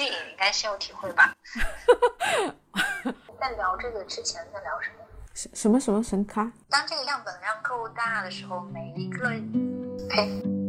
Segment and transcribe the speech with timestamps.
[0.00, 1.36] 自己应该深有体会吧。
[3.38, 5.04] 在聊这个之前在聊什么？
[5.34, 6.50] 什什么什么神咖？
[6.70, 9.28] 当这个样本量够大的时候，每一个
[10.08, 10.59] 呸。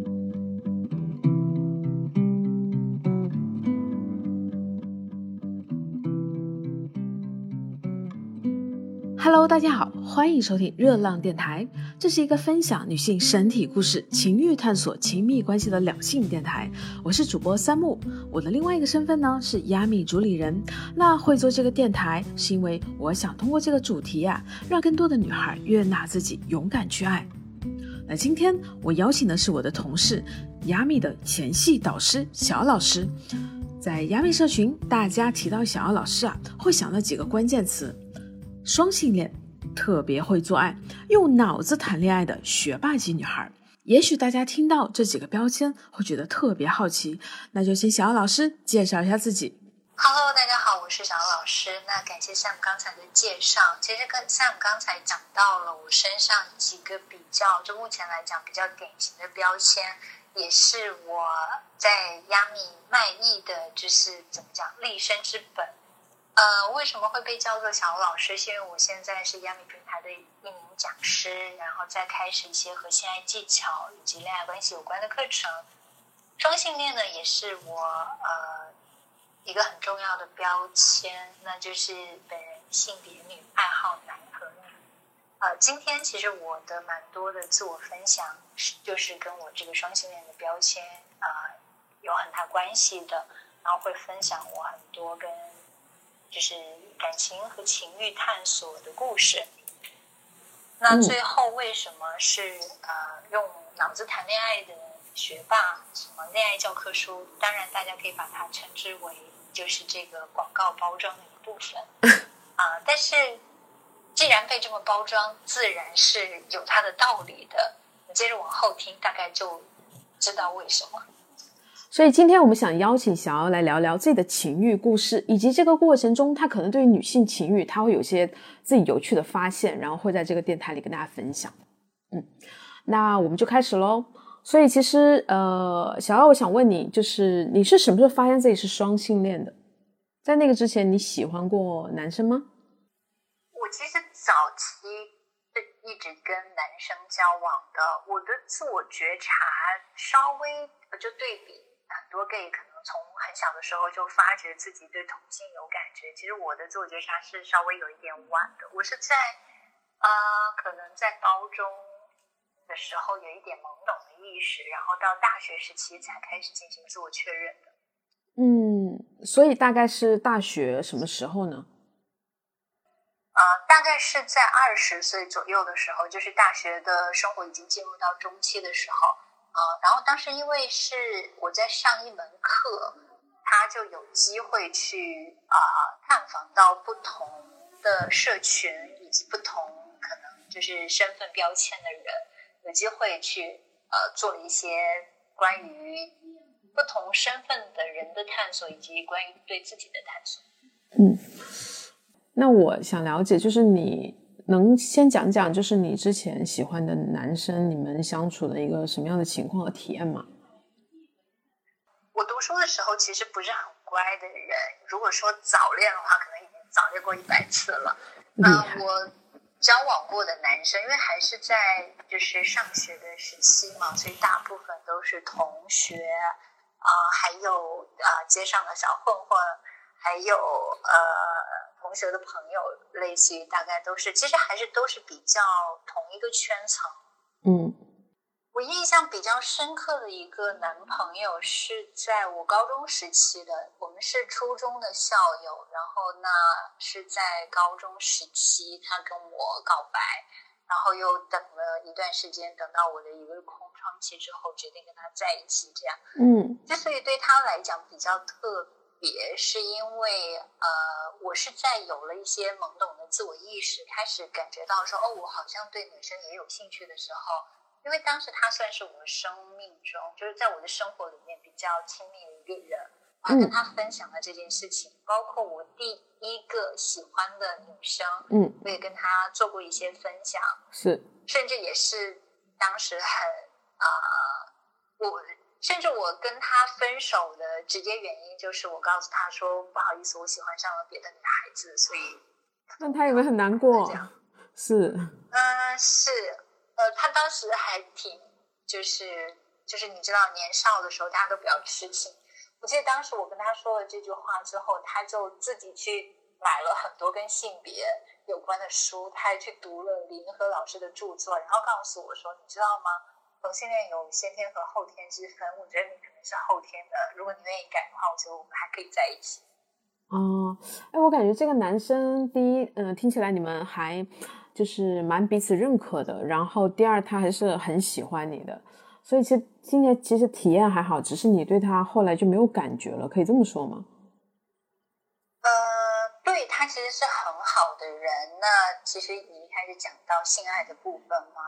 [9.33, 11.65] Hello，大家好，欢迎收听热浪电台。
[11.97, 16.69] 这是一个分享女性身体故事、情欲探索、亲密关系的两性电台。
[17.01, 17.97] 我是主播三木，
[18.29, 20.61] 我的另外一个身份呢是亚米主理人。
[20.93, 27.25] 那会做这个电台，是因为我想通过这个主题呀，让更多的女孩悦纳自己，勇敢去爱。
[28.05, 28.53] 那今天
[28.83, 30.21] 我邀请的是我的同事
[30.65, 33.07] 亚米的前戏导师小老师。
[33.79, 37.95] 在亚米社群，大家提到小姚老师啊，会想到几个关键词。
[38.63, 39.33] 双性恋，
[39.75, 40.75] 特别会做爱，
[41.09, 43.51] 用脑子谈恋爱的学霸级女孩。
[43.83, 47.19] 也许大家听到这几个标签会觉得特别好奇，
[47.53, 49.57] 那就请小姚老师介绍一下自己。
[49.95, 51.71] Hello，大家好，我是小姚老师。
[51.87, 53.59] 那感谢 Sam 刚才的介绍。
[53.81, 59.83] 其实跟 Sam 刚才讲到了我身上几个比较，就目前来讲比较典型的标签，
[60.35, 61.25] 也是我
[61.77, 65.65] 在亚米卖艺的，就是怎么讲立身之本。
[66.33, 68.37] 呃，为什么会被叫做小老师？
[68.37, 75.51] 是因为我现在是亚米平台的一名讲师，然后再开始一些和性爱技巧以及恋爱关系有关的课程。
[76.37, 78.71] 双性恋呢，也是我呃
[79.43, 81.93] 一个很重要的标签，那就是
[82.29, 84.73] 本人性别女，爱好男和女。
[85.39, 90.83] 呃，今天其实我的蛮多的自我分享，是就是跟我这个双性恋的标签
[91.19, 91.27] 啊
[91.99, 93.27] 有很大关系的，
[93.63, 95.29] 然后会分享我很多跟。
[96.31, 96.55] 就是
[96.97, 99.45] 感情和情欲探索的故事。
[100.79, 104.73] 那最后为什么是呃用脑子谈恋爱的
[105.13, 105.83] 学霸？
[105.93, 107.27] 什么恋爱教科书？
[107.39, 109.15] 当然，大家可以把它称之为
[109.51, 111.83] 就是这个广告包装的一部分
[112.55, 112.79] 啊。
[112.85, 113.37] 但是
[114.15, 117.75] 既然被这么包装，自然是有它的道理的。
[118.07, 119.61] 你接着往后听，大概就
[120.19, 121.05] 知道为什么。
[121.91, 128.25] 所以今天我们想邀请小姚来聊聊自己的情欲故事，以及这个过程中他可能对于女性情欲他会有些
[128.63, 131.51] 自己有趣的发现，然后会在这个电台里跟大家分享。
[132.15, 132.23] 嗯，
[132.85, 134.05] 那我们就开始喽。
[134.41, 139.53] 所以其实呃，小姚，我想问你，就是你是什么时候发现自己是双性恋的？
[140.23, 142.41] 在那个之前，你喜欢过男生吗？
[143.51, 145.59] 我其实早期是
[145.91, 149.35] 一直跟男生交往的，我的自我觉察
[149.97, 151.51] 稍微就对比。
[151.93, 156.13] 很多 gay 可能从很小的时候就发觉自己对同性有感觉。
[156.13, 158.69] 其实我的自我觉察是稍微有一点晚的。
[158.73, 159.15] 我是在
[159.99, 160.09] 呃，
[160.57, 161.65] 可能在高中
[162.67, 167.71] 的时候有一点懵懂的意识，然后到大学时期才开始进行自我确认的。
[168.37, 171.65] 嗯，所以大概是大学什么时候呢？
[173.33, 178.97] 呃，大概是在二十岁左右的时候，就是大学的生活已经进入到中期的时候。
[179.51, 180.95] 啊，然后当时因为是
[181.41, 182.95] 我在上一门课，
[183.43, 185.55] 他就有机会去啊
[186.07, 187.27] 探访到不同
[187.81, 189.61] 的社群以及不同
[189.99, 192.03] 可能就是身份标签的人，
[192.65, 194.69] 有机会去呃做了一些
[195.35, 195.97] 关于
[196.73, 200.41] 不同身份的人的探索，以及关于对自己的探索。
[200.97, 201.17] 嗯，
[202.35, 204.20] 那我想了解，就是你。
[204.51, 210.23] 能先讲讲，就是你之前喜欢的男生，你们相处的一个什么样的情况和体验吗？
[212.13, 214.57] 我读书的时候其实不是很乖的人，
[214.87, 217.97] 如果说早恋的话，可能已经早恋过一百次了。
[218.37, 218.45] 嗯，
[218.83, 219.07] 我
[219.59, 221.55] 交往过的男生，因为还是在
[222.07, 226.91] 就是上学的时期嘛，所以大部分都是同学啊，
[227.23, 229.39] 还有啊街上的小混混，
[229.97, 231.70] 还有呃。
[231.81, 232.61] 同学的朋友，
[232.93, 235.41] 类似于大概都是，其实还是都是比较
[235.87, 236.89] 同一个圈层。
[237.43, 237.73] 嗯，
[238.53, 246.29] 我印象比较深刻的一个男朋友是在我高中时期的，我们是初中的校友，然后那
[246.77, 249.99] 是在高中时期他跟我告白，
[250.67, 255.97] 然后又等了一段时间，等到我的一个空窗期之后，决定跟他在一起，这样。
[256.19, 258.67] 嗯，之所以对他来讲比较特。
[259.01, 267.43] 别是因为呃，我是在有了一些懵懂的自我意识，开始感觉到说，哦，我好像对女生也有兴趣的时候，
[267.83, 272.79] 因为当时他算是我的生命中，就是在我的生活里面比较亲密的一个人，
[273.25, 280.39] 然后跟他分享了这件事情，包括我第一个喜欢的女生，嗯，我也跟他做过一些分享，
[280.71, 282.21] 是，甚至也是
[282.59, 283.27] 当时很
[283.77, 283.87] 啊，
[284.99, 285.19] 我。
[285.61, 292.19] 甚至我跟他分手的直接原因就是我告诉他说不好意思，我喜欢上了别的女孩子，所以
[292.79, 293.87] 那他有没有很难过？
[294.55, 294.91] 是，
[295.31, 296.11] 嗯，是，
[296.75, 298.19] 呃，他当时还挺
[298.65, 302.11] 就是就是你知道年少的时候大家都比较痴情。
[302.59, 307.85] 我记得当时我跟他说了这句话之后，他就自己去买了很多跟性别
[308.25, 312.91] 有关的书，他还去读了李银河老师的著作，然后告诉我说：“你知道吗？
[313.41, 316.95] 同性恋有先天和后天之分，我觉得你可能是后天的。
[317.17, 319.41] 如果你愿意改的话，我觉得我们还可以在一起。”
[320.13, 320.55] 哦，
[320.91, 324.05] 哎，我感觉这个男生第一，嗯，听起来你们还
[324.53, 328.61] 就是蛮彼此认可的，然后第二，他还是很喜欢你的。
[329.01, 333.83] 所以其实今年其实体验还好，只是你对他后来就没有感觉了，可以这么说吗？
[335.41, 335.49] 呃，
[336.23, 338.37] 对他其实是很好的人。
[338.39, 341.41] 那其实你一开始讲到性爱的部分嘛，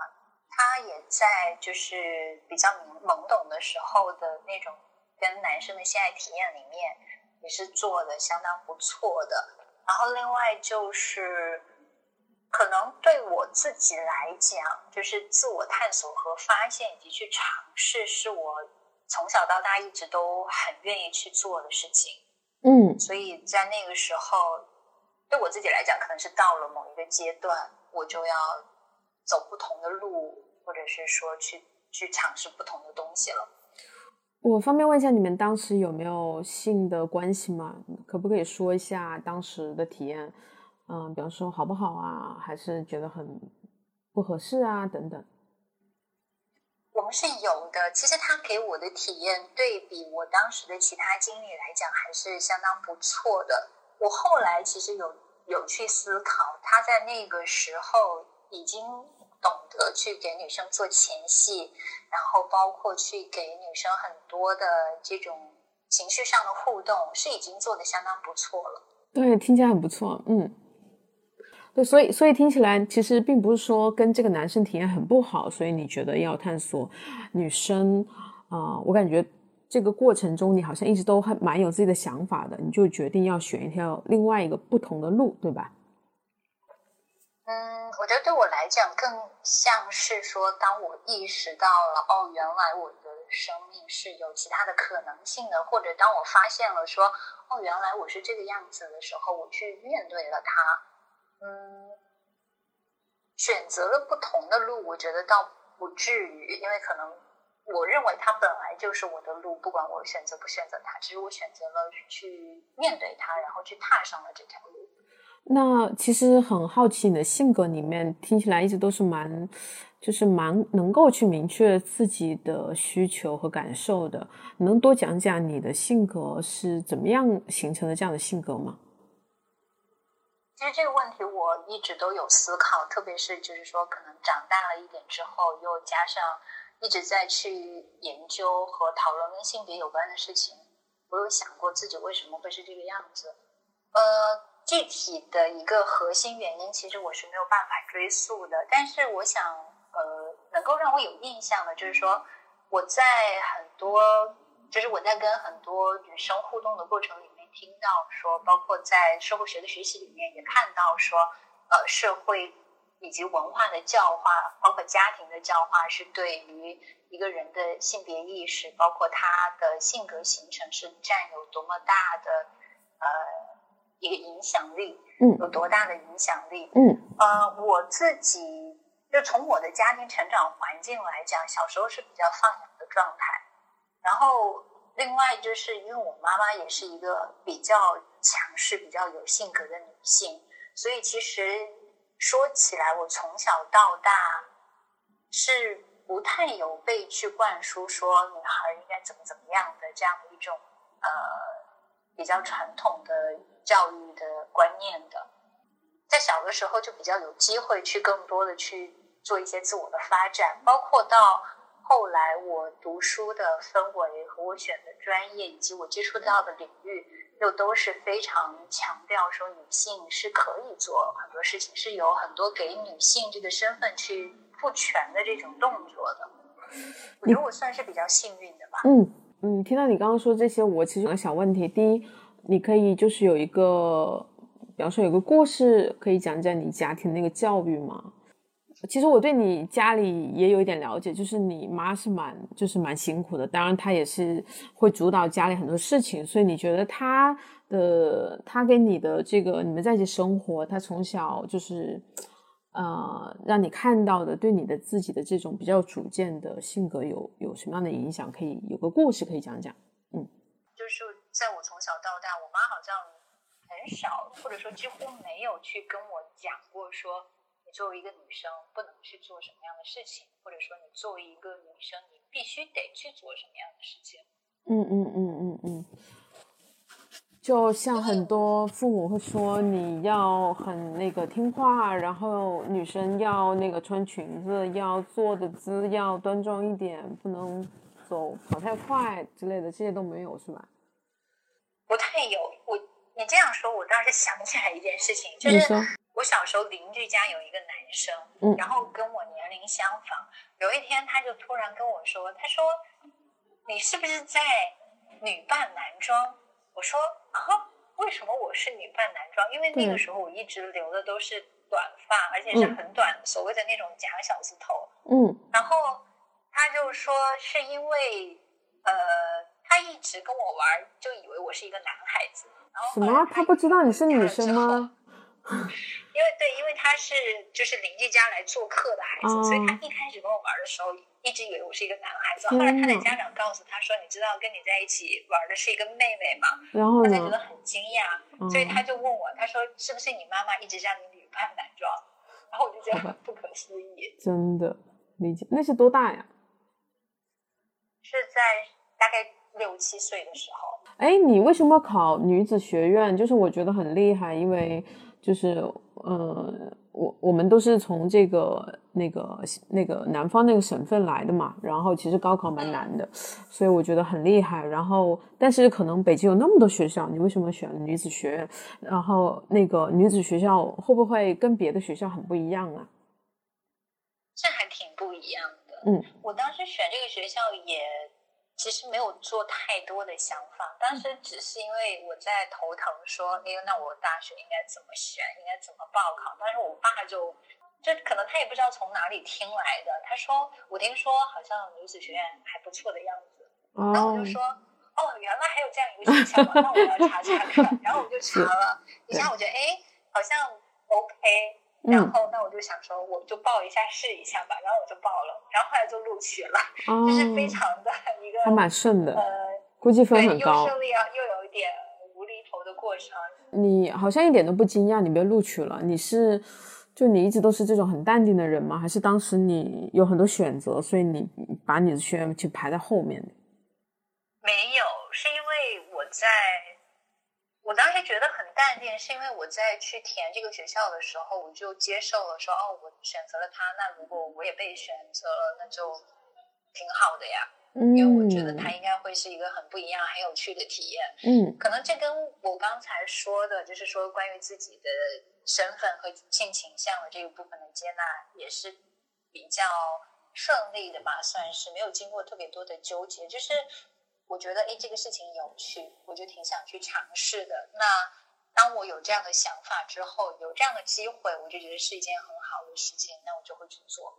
[0.55, 4.73] 他也在就是比较懵懵懂的时候的那种
[5.19, 6.97] 跟男生的性爱体验里面，
[7.41, 9.49] 也是做的相当不错的。
[9.87, 11.61] 然后另外就是。
[12.55, 18.57] 可能对我自己来讲，就是自我探索和发现以及去尝试，是我
[19.07, 22.13] 从小到大一直都很愿意去做的事情。
[22.61, 24.37] 嗯，所以在那个时候，
[25.27, 28.35] 对我自己来讲，可能是到了某一个阶段，我就要
[29.25, 33.47] 走不同的路，或者是说去去尝试不同的东西了。
[34.41, 37.75] 我方便问一下，你们当时有没有性的关系吗？
[38.05, 40.33] 可不可以说一下当时的体验？
[40.89, 43.25] 嗯，比方说好不好啊，还是觉得很
[44.11, 45.25] 不合适啊，等等。
[46.91, 47.89] 我们是有的。
[47.93, 53.69] 其实他给我的体验，对比我当时的其他经历来讲，还是相当不错的。
[53.99, 55.15] 我后来其实有
[55.47, 58.79] 有去思考，他在那个时候已经
[59.41, 61.71] 懂得去给女生做前戏，
[62.09, 64.61] 然后包括去给女生很多的
[65.01, 65.35] 这种
[65.89, 68.81] 情绪上的互动，是已经做的相当不错了。
[69.11, 70.23] 对，听起来很不错。
[70.27, 70.53] 嗯。
[71.75, 76.87] 对，所以所以听起来其实并不是说跟这个男生体验很不好，所以你觉得要探索
[77.31, 78.05] 女生
[78.49, 78.79] 啊？
[78.85, 79.25] 我感觉
[79.67, 85.72] 这个过程中你好像一直都还蛮有自己的想法的，你就决定要选一条另外一个不同的路，对吧？
[87.45, 97.05] 嗯，我觉得对我来讲更像是说，当我意识到了哦，原来我的生命是有其他的可能性的，或者当我发现了说
[97.49, 100.61] 哦，原来我是这个样子的时候，我去面对了它。
[101.41, 101.91] 嗯，
[103.35, 105.43] 选择了不同的路，我觉得倒
[105.77, 107.11] 不至于，因为可能
[107.65, 114.82] 我认为它本来就是我的路，不管我选择不选择它，只是我选择了去面对它，然后去踏上了这条路。
[115.45, 119.49] 那其实很好奇，你的性格里面听起来一直都是蛮，
[119.99, 124.27] 就是蛮能够去明确自己的需求和感受的。
[124.57, 128.79] 能多讲讲你的性格是怎么样形成的这样的性格吗？
[130.55, 136.23] 其实这个问题我一直都有思考，特别是就是说，可能长大了一点之后，又加上
[136.79, 137.51] 一直在去
[137.99, 140.55] 研究和讨论跟性别有关的事情，
[141.09, 143.27] 我有想过自己为什么会是这个样子。
[143.91, 144.01] 呃，
[144.73, 148.65] 具体的一个核心原因，其实我是没有办法追溯的。
[148.71, 149.43] 但是我想，
[149.91, 152.25] 呃，能够让我有印象的，就是说
[152.69, 153.03] 我在
[153.53, 154.01] 很多，
[154.71, 157.43] 就是我在跟很多女生互动的过程里面。
[157.53, 161.19] 听到说，包括在社会学的学习里面也看到说，
[161.69, 162.51] 呃，社会
[162.99, 172.31] 以及文化的教化，包括家庭的教化，是对于一个人的性别意识，包括他的性格形成，是占有多么大的
[172.97, 173.07] 呃
[174.03, 178.39] 一个影响力，嗯，有多大的影响力，嗯，呃，我自己
[179.11, 183.25] 就从我的家庭成长环境来讲，小时候是比较放养的状态，
[184.03, 184.63] 然后。
[184.95, 190.39] 另外，就是因为我妈妈也是一个比较强势、比较有性格的女性，
[190.75, 191.67] 所以其实
[192.19, 194.11] 说起来，我从小到大
[195.31, 200.55] 是不太有被去灌输说女孩应该怎么怎么样的这样的一种
[201.01, 201.09] 呃
[202.15, 203.13] 比较传统的
[203.63, 205.27] 教育的观念的。
[206.07, 211.43] 在小的时候就比较有机会去更多的去做一些自我的发展，包括到。
[211.85, 217.05] 后来我读书的氛围和我选的专业，以及我接触到的领域，
[217.41, 226.29] 又都是非常强调说女性是可以做很多事情，是有很多给女性这个身份去赋权的这种动作的。
[227.19, 228.79] 我觉得我算是比较幸运的吧。
[228.85, 229.11] 嗯
[229.45, 231.67] 嗯，听到你刚刚说这些，我其实有个小问题。
[231.67, 232.01] 第一，
[232.43, 234.25] 你可以就是有一个，
[234.77, 238.01] 比方说有个故事，可以讲讲你家庭那个教育吗？
[238.87, 244.41] 其实我对你家里也有一点了解，就是你妈是蛮就是蛮辛苦的，当然她也是
[244.73, 252.01] 会主导家里很多事情，所以你觉得她的她跟你的这个你们在一起生活，她从小就是
[252.73, 258.31] 呃让你看到的对你的自己的这种比较主见的性格有有什么样的影响？
[258.31, 259.73] 可以有个故事可以讲讲。
[260.11, 260.27] 嗯，
[260.75, 262.93] 就是在我从小到大，我妈好像
[263.69, 267.25] 很少或者说几乎没有去跟我讲过说。
[267.65, 274.19] 你作为一个女生，不能去做什么样的事情，或者说你作为一个女生，你必须得去做什么样的事情？
[274.67, 275.85] 嗯嗯嗯嗯嗯。
[277.43, 287.61] 就像很多父母会说，你要很那个听话，然后女生要那个穿裙子，要坐的姿要端庄一点，不能
[288.07, 290.63] 走跑太快之类的，这些都没有是吧？
[291.85, 292.39] 不太有。
[292.63, 292.77] 我
[293.17, 295.75] 你这样说，我倒是想起来一件事情，就是。
[296.15, 300.17] 我小时候邻居家有一个男生，然后跟我年龄相仿。
[300.59, 302.63] 有一天，他就突然跟我说：“他说，
[303.67, 304.39] 你是不是在
[305.21, 306.35] 女扮男装？”
[306.73, 306.99] 我说
[307.31, 307.39] ：“啊，
[307.97, 309.45] 为什么我是女扮男装？
[309.51, 311.39] 因为那个时候我一直留的都是
[311.69, 315.35] 短发，而且是很短，所谓的那种假小子头。”嗯。
[315.51, 315.75] 然后
[316.51, 318.39] 他就说：“是因为
[318.83, 318.93] 呃，
[319.63, 320.67] 他一直跟我玩，
[320.99, 322.47] 就以为我是一个男孩子。”
[322.93, 323.25] 什么？
[323.31, 324.91] 他不知道你是女生吗？
[326.13, 327.15] 因为对，因为他是
[327.51, 330.93] 就是邻居家来做客的孩子，所以他一开始跟我玩的时候，
[331.23, 332.47] 一直以为我是一个男孩子。
[332.49, 338.13] 后来他的家长告诉他说：“你知道跟你在一起玩的是一个妹妹吗？”然后他才觉得很惊讶，
[338.51, 341.89] 所以他就问我，他说：“是不是你妈妈一直让你女扮男装？”
[342.53, 344.13] 然后我就觉得不可思议。
[344.21, 344.77] 真的
[345.17, 346.23] 理解，那是多大呀？
[348.03, 350.79] 是在大概六七岁的时候。
[350.97, 353.17] 哎，你为什么考女子学院？
[353.17, 354.85] 就是我觉得很厉害，因为。
[355.23, 355.63] 就是，
[355.93, 356.53] 呃，
[356.91, 359.39] 我我们都是从这个那个
[359.69, 363.07] 那个南方那个省份来的嘛，然后其实高考蛮难的，
[363.49, 364.65] 所以我觉得很厉害。
[364.65, 368.49] 然后，但是可能北京有那么多学校，你为什么选女子学院？
[368.81, 372.85] 然后那个女子学校会不会跟别的学校很不一样啊？
[374.35, 375.89] 这还挺不一样的。
[375.89, 377.79] 嗯，我当时选这个学校也。
[378.55, 386.35] 其实没有做太多的想法，当时只是因为我在头疼，说，哎，那我大学应该怎么选，应该怎么报考？
[386.39, 387.35] 但是我爸就，
[387.81, 393.51] 就可能他也不知道从哪里听来的，他说，我听说好像女子学院还不错的样子，
[393.93, 399.81] 然后我就说，哦，原来还有这样一个学校，那我要查查看，然后我就查了 一下，我觉得，哎，
[400.11, 400.47] 好像
[400.87, 401.62] OK。
[401.83, 404.55] 然后，那我就想说，我就报一下试一下吧。
[404.63, 406.57] 然后我就报了，然后后来就录取了，
[407.05, 407.91] 就是非常的
[408.25, 409.21] 一个还蛮顺的，呃，
[409.79, 411.69] 估计分很高，又顺利啊，又有一点
[412.15, 413.17] 无厘头的过程。
[413.51, 415.81] 你好像一点都不惊讶，你被录取了。
[415.83, 416.41] 你是，
[416.95, 418.79] 就你一直都是这种很淡定的人吗？
[418.79, 421.27] 还是当时你有很多选择，所以你
[421.65, 423.21] 把你的学员去排在后面
[424.41, 426.27] 没有，是因为我在。
[427.63, 435.93] 我当时觉得很淡定，是因为我在去填这个学校的时候，我就接受了，说哦，我选择了他，那如果我也被选择了，那就
[436.73, 437.49] 挺好的呀。
[437.75, 441.15] 嗯，因为我觉得他应该会是一个很不一样、很有趣的体验。
[441.23, 444.89] 嗯，可能这跟我刚才说的，就是说关于自己的
[445.47, 448.03] 身份和性倾向的这个部分的接纳，
[448.35, 448.75] 也是
[449.31, 449.63] 比较
[450.33, 453.53] 顺利的吧，算是没有经过特别多的纠结，就是。
[454.33, 457.69] 我觉得哎，这个事情有趣，我就挺想去尝试的。
[457.73, 457.85] 那
[458.55, 464.17] 当我有这样的想法之后，有这样的机会，我就觉得是一件很好的事情，那我就会去做。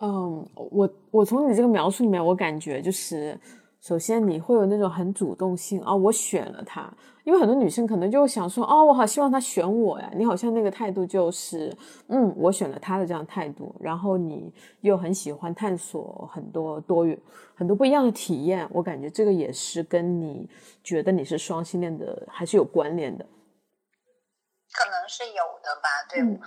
[0.00, 3.38] 嗯，我我从你这个描述里面，我感觉就是。
[3.80, 6.92] 首先，你会有那种很主动性啊，我选了他，
[7.24, 10.10] 因为很多女生可能就想说，哦，我好希望他选我呀。
[10.14, 11.74] 你好像那个态度就是，
[12.08, 17.18] 嗯，我选了他的这样态度，然后你又很喜欢探索很多多元、
[17.54, 18.68] 很多不一样的体验。
[18.70, 20.46] 我感觉这个也是跟你
[20.84, 23.24] 觉得你是双性恋的还是有关联的。
[24.72, 26.38] 可能是有的吧，对，嗯，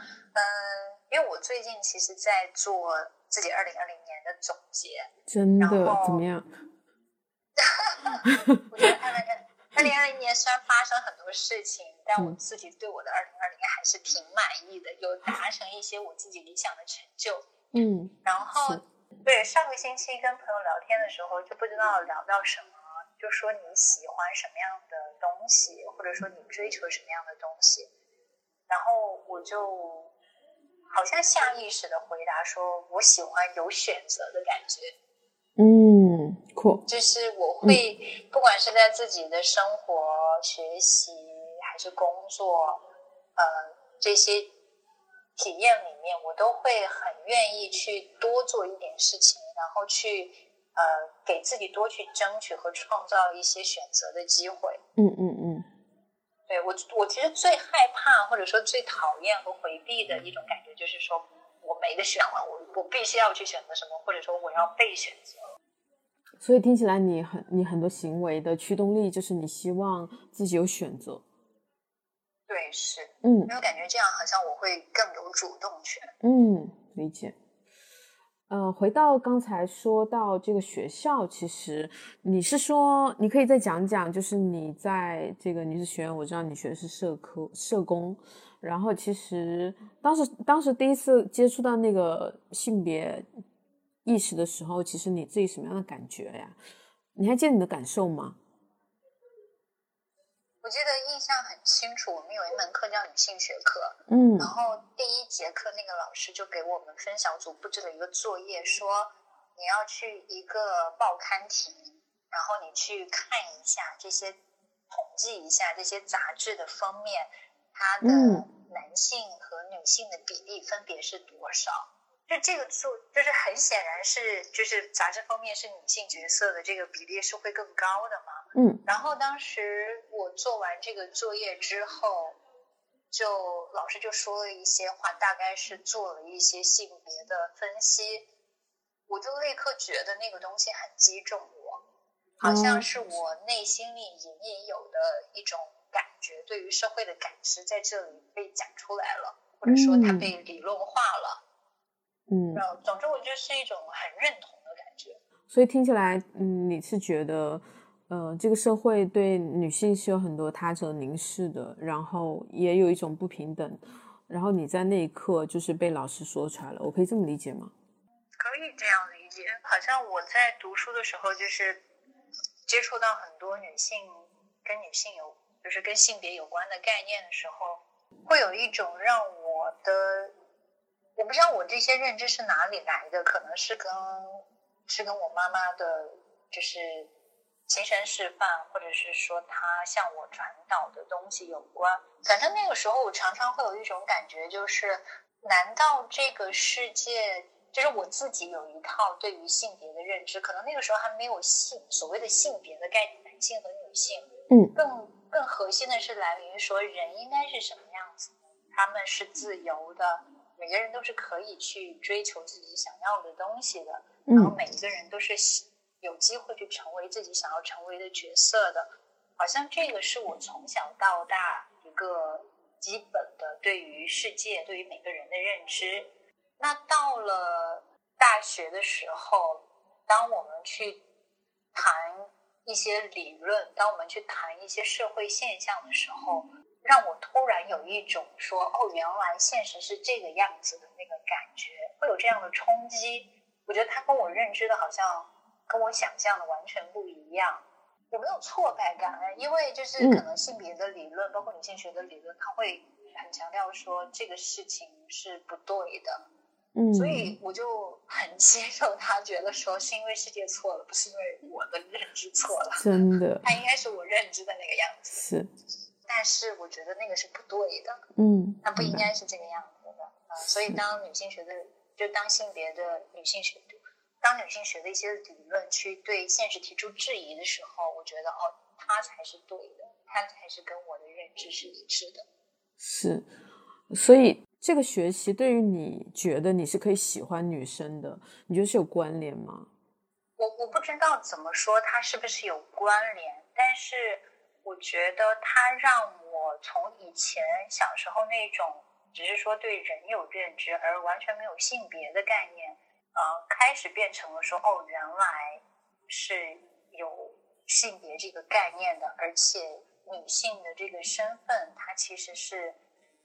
[1.11, 2.93] 因为我最近其实在做
[3.27, 4.89] 自己二零二零年的总结，
[5.25, 5.67] 真的
[6.05, 6.45] 怎么样？
[8.71, 9.23] 我觉得二零
[9.75, 17.43] 二零二零年虽然发生很多事情，但我自己对我的二零二零还是挺满意的，有达成一些我自己理想的成就。
[17.73, 18.75] 嗯，然后
[19.25, 22.69] 对上个星期跟朋友聊天的时候，就不知道聊到什么，
[23.19, 27.89] 就说你喜欢什么样的东西，或者说你追求什么样的东西，
[28.67, 29.57] 然后我就
[30.93, 34.81] 好像下意识的回答说，我喜欢有选择的感觉。
[35.57, 36.12] 嗯，
[36.55, 36.83] 酷。
[36.87, 37.97] 就是我会，
[38.31, 40.03] 不管是在自己的生活、
[40.41, 41.11] 学习
[41.71, 42.65] 还是工作，
[43.35, 43.43] 呃，
[43.99, 44.41] 这些
[45.37, 50.31] 体验里面，我都会很愿意去多做一点事情，然后去
[50.75, 50.83] 呃
[51.25, 54.79] 给自己多去争取和创造一些选择的机会。
[54.97, 55.63] 嗯嗯嗯，
[56.47, 61.17] 对我我其实最害怕或者说最讨厌和回避的一种感觉，就是说
[61.61, 65.39] 我没得选了，我我必须要去选择什么，或者说我要被选择。
[66.43, 71.13] 所以听起来你很你很多行为的驱动力就是你希望自己有选择。
[72.45, 76.03] 对，是，嗯因为感觉这样好像我会更有主动权。
[76.19, 77.33] 嗯，理解。
[78.49, 81.89] 呃，回到刚才说到这个学校，其实
[82.23, 88.13] 你是说，你可以再讲讲，就是你在这个女子学院，我知道你学的是社科社工，
[88.59, 93.25] 然后其实当时当时第一次接触到那个性别
[94.03, 96.55] 意识的时候，其实你自己什么样的感觉呀？
[97.15, 98.35] 你还记得你的感受吗？
[100.63, 109.11] 我记得印象很清楚，我们有一门课叫女性学科，嗯然后第一节课那个老师就给我们分小组布置了一个作业，说
[109.57, 111.73] 你要去一个报刊亭，
[112.29, 114.39] 然后你去看一下这些，统
[115.17, 117.27] 计一下这些杂志的封面，
[117.73, 121.71] 它的嗯男性和女性的比例分别是多少。
[122.27, 128.33] 就这个做，就是很显然是，就是杂志封面是女性角色的这个比例是会更高的嘛。
[128.55, 132.33] 嗯然后当时我做完这个作业之后，
[133.11, 138.29] 就老师就说了一些话，大概是做了一些性别的分析，
[139.07, 141.83] 我就立刻觉得那个东西很击中我，
[142.39, 145.59] 好像是我内心里隐隐有的一种
[145.91, 151.42] 感觉，对于社会的感知在这里被讲出来了，或者说它嗯被理论化了。
[151.42, 151.42] 嗯，
[152.55, 155.11] 然后，总之我觉得是一种很认同的感觉。
[155.47, 157.61] 所以听起来，嗯，你是觉得，
[158.09, 163.77] 呃，这个社会对女性是有很多他者凝视的，然后也有一种不平等，
[164.27, 167.71] 然后你在那一刻就是被老师说出来了，我可以这么理解吗？
[168.37, 171.83] 可以这样理解，好像我在读书的时候，就是
[172.65, 173.97] 接触到很多女性
[174.63, 180.31] 跟女性有，就是跟性别有关的概念的时候，会有一种让我的，
[181.15, 183.91] 我不知道我这些认知是哪里来的，可能是跟
[184.87, 186.09] 是跟我妈妈的，
[186.51, 186.79] 就是
[187.67, 192.01] 亲身示范，或者是说她向我传导的东西有关。
[192.25, 194.87] 反正那个时候，我常常会有一种感觉，就是
[195.41, 208.31] 难道这个世界，就是我自己有一套对于性别的认知，可能那个时候还没有性所谓的性别的概念，男性和女性，嗯更更核心的是来源于说人应该是什么样子，
[208.75, 210.23] 他们是自由的，
[210.57, 213.91] 每个人都是可以去追求自己想要的东西的，
[214.25, 218.89] 然后嗯每一个人都是喜有机会去成为自己想要成为的角色的，
[219.35, 222.45] 好像这个是我从小到大一个
[222.79, 226.05] 基本的对于世界、对于每个人的认知。
[226.59, 227.83] 那到了
[228.17, 229.61] 大学的时候，
[230.05, 231.01] 当我们去
[231.73, 232.29] 谈
[232.65, 236.45] 一些理论，当我们去谈一些社会现象的时候，
[236.83, 243.29] 让我突然有一种说哦，原来现实是这个样子的那个感觉，会有这样的冲击。
[243.65, 245.25] 我觉得他跟我认知的好像
[245.67, 247.61] 跟我想象的完全不一样。
[248.11, 249.21] 有没有挫败感呢？
[249.37, 252.83] 因为就是可能性别的理论，包括女性学的理论，他会
[253.15, 256.27] 很强调说这个事情是不对的，
[256.75, 265.37] 嗯，所以我就很接受他，觉得说是因为世界错了，不是因为我的认知错了，真的他应该是我认知的那个样子。
[265.37, 265.47] 是，
[266.07, 271.53] 但是我觉得那个是不对的，嗯，它不应该是这个样子的啊、所以当女性学的，
[271.95, 273.61] 就当性别的女性学，
[274.21, 282.25] 当女性学的一些理论去对现实提出质疑的时候，我觉得哦，它才是对的，它才是跟我的认知是一致的。
[282.77, 283.23] 是，
[283.95, 289.67] 所以这个学习对于你觉得你是可以喜欢女生的，你觉得是有关联吗？
[290.37, 293.95] 我我不知道怎么说它是不是有关联，但是
[294.63, 302.71] 我觉得它让我从以前小时候那种只是说对人有认知而完全没有性别的概念，
[303.13, 305.61] 呃，开始变成了说哦，原来
[306.07, 306.57] 是
[306.91, 307.31] 有
[307.67, 309.59] 性别这个概念的，而且
[310.11, 312.73] 女性的这个身份，它其实是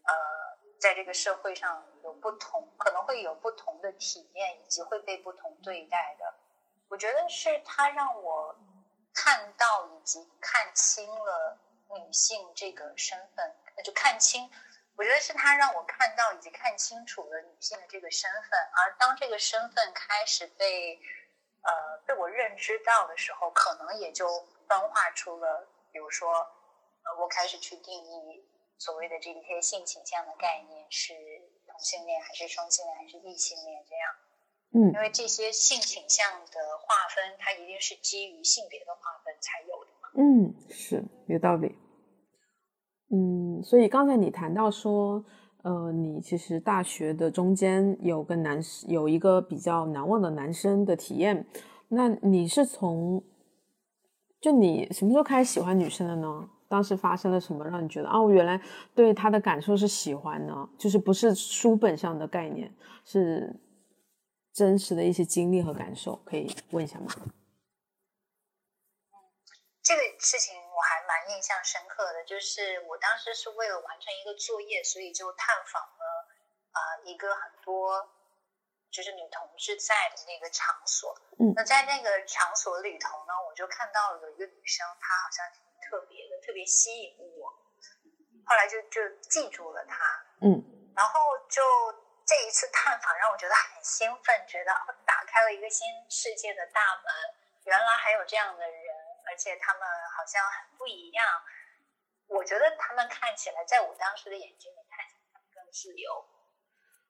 [0.05, 6.35] 呃，在这个社会上有不同，可能会有不同的体验，以及会被不同对待的。
[6.89, 8.55] 我觉得是它让我
[9.21, 11.59] 看到以及看清了
[11.91, 14.49] 女性这个身份，那就看清。
[14.95, 21.01] 我觉得是他让我看到以及看清楚了女性的这个身份，而当这个身份开始被
[21.63, 26.33] 呃被我认知到的时候，可能也就分化出了，比如说
[27.03, 31.13] 呃，我开始去定义所谓的这一些性倾向的概念是
[31.67, 34.15] 同性恋还是双性恋还是异性恋这样。
[34.73, 40.09] 嗯因为这些性倾向的划分，它一定是基于性别的划分才有的嘛。
[40.17, 41.75] 嗯，是有道理。
[43.11, 45.25] 嗯，所以刚才你谈到说，
[45.63, 51.47] 呃，你其实大学的中间有个男有一个比较难忘的男生的体验，
[51.89, 53.25] 那你是从
[54.41, 56.51] 就你什么时候开始喜欢女生的呢？
[56.69, 58.61] 当时发生了什么让你觉得哦，原来
[58.95, 60.69] 对他的感受是喜欢呢？
[60.77, 62.71] 就是不是书本上的概念，
[63.07, 63.59] 是
[64.53, 67.07] 真实的一些经历和感受，可以问一下吗？
[69.83, 76.29] 这个事情我还蛮印象深刻的，就是我当时是为了完成一个作业，所以就探访了
[76.73, 78.05] 啊、呃一个很多
[78.91, 81.17] 就是女同志在的那个场所。
[81.39, 87.49] 嗯那在那个场所里头呢，我就看到了有一个女生，她好像挺特别的，特别吸引我。
[88.45, 89.97] 后来就就记住了她，
[90.43, 91.63] 嗯然后就
[92.29, 97.09] 这一次探访让我觉得很兴奋，觉得哦打开了一个新世界的大门，
[97.65, 98.85] 原来还有这样的人，
[99.25, 99.81] 而且他们
[100.15, 101.25] 好像很不一样。
[102.27, 106.29] 我觉得他们看起来，在我当时的眼睛里看起来更自由。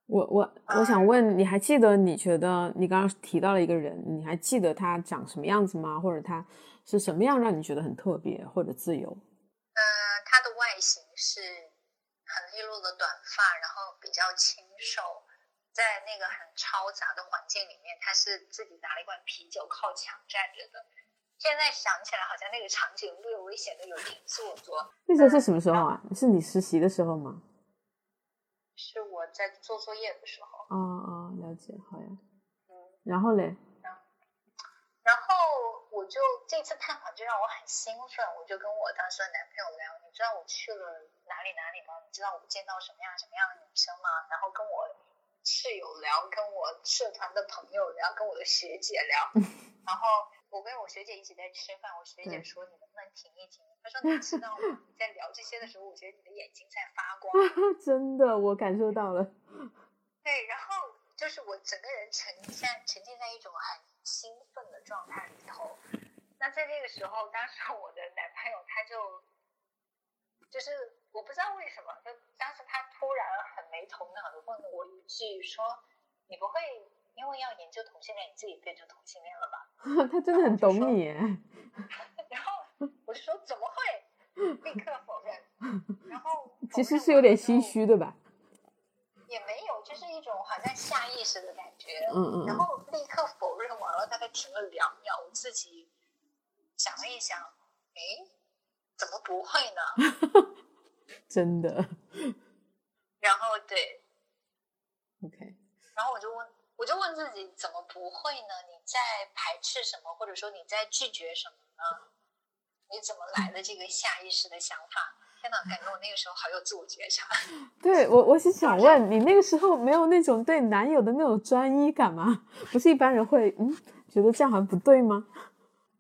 [0.07, 1.97] 我我我想问，你还记得？
[1.97, 5.99] 你觉得你刚刚提到了一个人，你还记得他长什么样子吗？
[5.99, 6.47] 或者他
[6.87, 9.11] 是什么样让你觉得很特别或者自由？
[9.11, 9.83] 嗯，
[10.25, 15.03] 他的外形是很利落的短发，然后比较清瘦，
[15.73, 20.87] 在那个很嘈杂的环境里面，他是自己拿了一罐啤酒靠墙站着的。
[21.39, 24.93] 现在想起来，好像那个场景略微显得有点做作。
[25.07, 26.03] 那时候是什么时候啊？
[26.15, 27.43] 是你实习的时候吗？
[28.75, 32.07] 是我在做作业的时候，哦哦，了解，好呀。
[32.69, 33.57] 嗯，然后嘞，
[35.03, 41.99] 然后我就这次探访就让我很兴奋，我就跟我当时的男朋友聊，你知道我去了哪里哪里吗？
[42.07, 44.07] 你知道我见到什么样什么样的女生吗？
[44.31, 44.87] 然后跟我
[45.43, 49.43] 室友聊，跟我社团的朋友聊，跟我的学姐聊，
[49.83, 50.07] 然后
[50.51, 53.67] 我跟我学姐一起在吃饭，我学姐说你能不能停一停？
[53.83, 54.79] 她说你知道吗？
[54.87, 57.35] 你在聊这些的时候，我觉得你的眼睛在发光。
[57.83, 59.27] 真的，我感受到了。
[60.23, 65.77] 对，然后就是我整个人沉在沉浸在一种很兴奋的状态里头。
[66.41, 68.97] 那在这个时候，当时我的男朋友他就
[70.51, 70.71] 就是
[71.13, 75.63] 我不知道为什么，就当时他突然很没头脑的问了我一句说
[76.29, 76.55] ：“你不会
[77.15, 81.09] 因为要研究同性恋，你自己变成同性恋了吧 他真的很懂你。？”
[82.31, 83.75] 然后我就说：“怎么会？”
[84.63, 85.35] 立刻否认。
[86.09, 88.15] 然后 其实是有点心虚，对吧？
[89.29, 91.99] 也没有，就是一种好像下意识的感觉。
[92.13, 92.47] 嗯嗯嗯。
[92.47, 95.89] 然后立刻否认完了，大概停了两秒，我自己
[96.77, 97.39] 想了一想，
[97.95, 98.31] 诶，
[98.97, 99.83] 怎么不会呢？
[101.29, 101.69] 真的。
[103.21, 104.03] 然后对
[105.25, 105.57] ，OK。
[105.95, 108.55] 然后我就问，我就问自己，怎么不会呢？
[108.69, 112.13] 你在排斥什么，或者说你在拒绝什么呢？
[112.91, 115.15] 你怎么来的这个下意识的想法？
[115.41, 117.27] 天哪，感觉我那个时候好有自我觉察。
[117.83, 122.43] 对我，我是想问你，那个时候没有那种对男友的那种专一感吗？
[122.73, 123.71] 不是一般人会嗯
[124.09, 125.25] 觉得这样好像不对吗？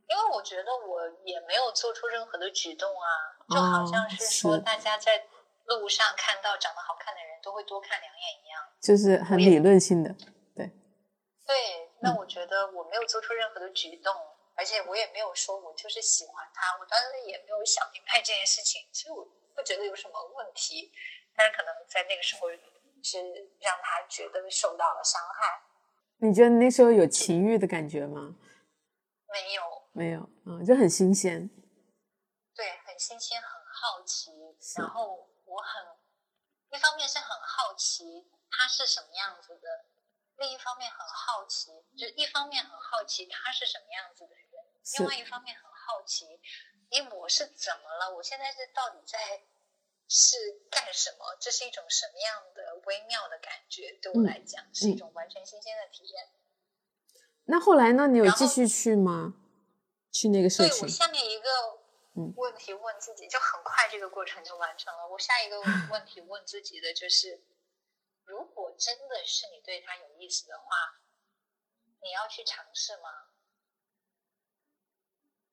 [0.08, 3.06] 因为我觉得我也没有做出任何的举动啊，
[3.48, 5.26] 就好像是说大家在
[5.66, 8.62] 路上看到长得好看的人都会多看两眼一样。
[8.80, 10.10] 就是很理论性的。
[10.56, 10.72] 对
[11.46, 11.56] 对，
[12.00, 14.12] 那我觉得我没有做出任何的举动，
[14.58, 20.92] 而且我也没有说我就是喜欢他，我当时也没有想明白这件事情，所以我不觉得有什么问题。
[21.34, 22.50] 但是可能在那个时候
[23.00, 23.18] 是
[23.60, 25.62] 让他觉得受到了伤害，
[26.16, 28.34] 你觉得那时候有情欲的感觉吗？
[29.30, 31.48] 没有，没有，嗯，就很新鲜。
[32.56, 34.32] 对，很新鲜，很好奇，
[34.78, 35.86] 然后我很，
[36.72, 39.84] 一方面是很好奇他是什么样子的，
[40.38, 44.47] 另一方面很好奇，就一方面很好奇他是什么样子的人，是
[44.96, 46.24] 另外一方面很好奇，
[46.90, 48.14] 因为，我是怎么了？
[48.14, 49.42] 我现在是到底在
[50.08, 50.36] 是
[50.70, 51.36] 干什么？
[51.40, 53.98] 这是一种什么样的微妙的感觉？
[54.00, 56.28] 对我嗯来讲，是一种完全新鲜的体验。
[57.44, 58.06] 那后来呢？
[58.08, 59.34] 你有继续去吗？
[60.12, 60.88] 去那个社群对我？
[60.88, 61.48] 下面一个
[62.16, 65.06] 嗯问题问自己，就很快这个过程就完成了。
[65.08, 65.60] 我下一个
[65.92, 67.42] 问题问自己的就是，
[68.24, 71.00] 如果真的是你对他有意思的话，
[72.02, 73.27] 你要去尝试吗？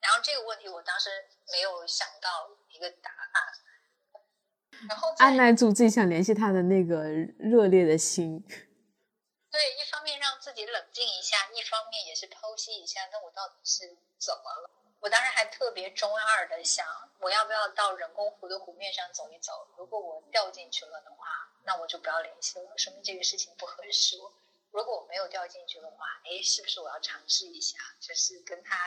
[0.06, 1.10] 然后这个问题我当时
[1.52, 8.40] 没有想到一个答案，然后按耐住自己想联系他的那个热烈的心。
[9.50, 14.70] 对，一方面让自己冷静一下，一方面也是剖析一下，那我到底是怎么了？
[15.00, 16.86] 我当时还特别中二的想，
[17.20, 19.68] 我要不要到人工湖的湖面上走一走？
[19.76, 21.28] 如果我掉进去了的话，
[21.64, 24.18] 那我就不要联系了，说明这个事情不合适。
[24.72, 28.78] 如果我没有掉进去的话，哎，是不是我要尝试一下，就是跟他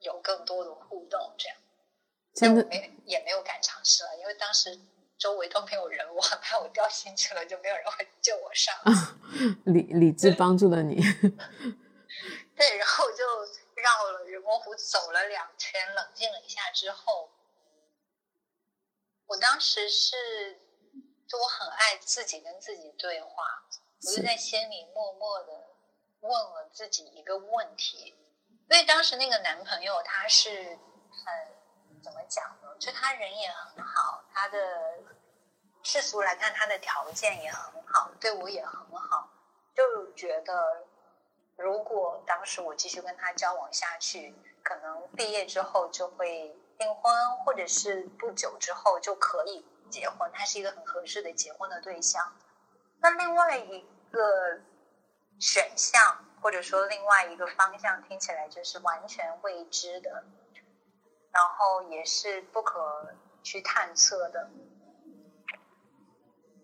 [0.00, 1.34] 有更多的互动？
[1.36, 1.56] 这样，
[2.34, 4.78] 真的没也没有敢尝试了，因为当时
[5.18, 8.74] 周围都没有人，我很怕我掉进去了，就没有人会救我上。
[9.66, 10.96] 理理智帮助了你。
[12.56, 13.24] 对，然后我就
[13.74, 17.30] 绕了人工湖走了两圈，冷静了一下之后，
[19.26, 20.60] 我当时是，
[21.28, 23.64] 就我很爱自己跟自己对话。
[24.00, 25.66] 我就在心里默默的
[26.20, 28.14] 问了自己一个问题，
[28.70, 32.68] 因为当时那个男朋友他是很怎么讲呢？
[32.78, 34.58] 就他人也很好，他的
[35.82, 39.30] 世俗来看他的条件也很好，对我也很好，
[39.74, 40.86] 就觉得
[41.56, 52.36] 如果当时我继续跟他交往下去，可能毕业之后就会订婚，或者是不久之后就可以结婚，他是一个很合适的结婚的对象。
[53.00, 54.60] 那另外一个
[55.40, 60.24] 选项，或者说另外一个方向，听起来就是完全未知的，
[61.30, 64.50] 然后也是不可去探测的。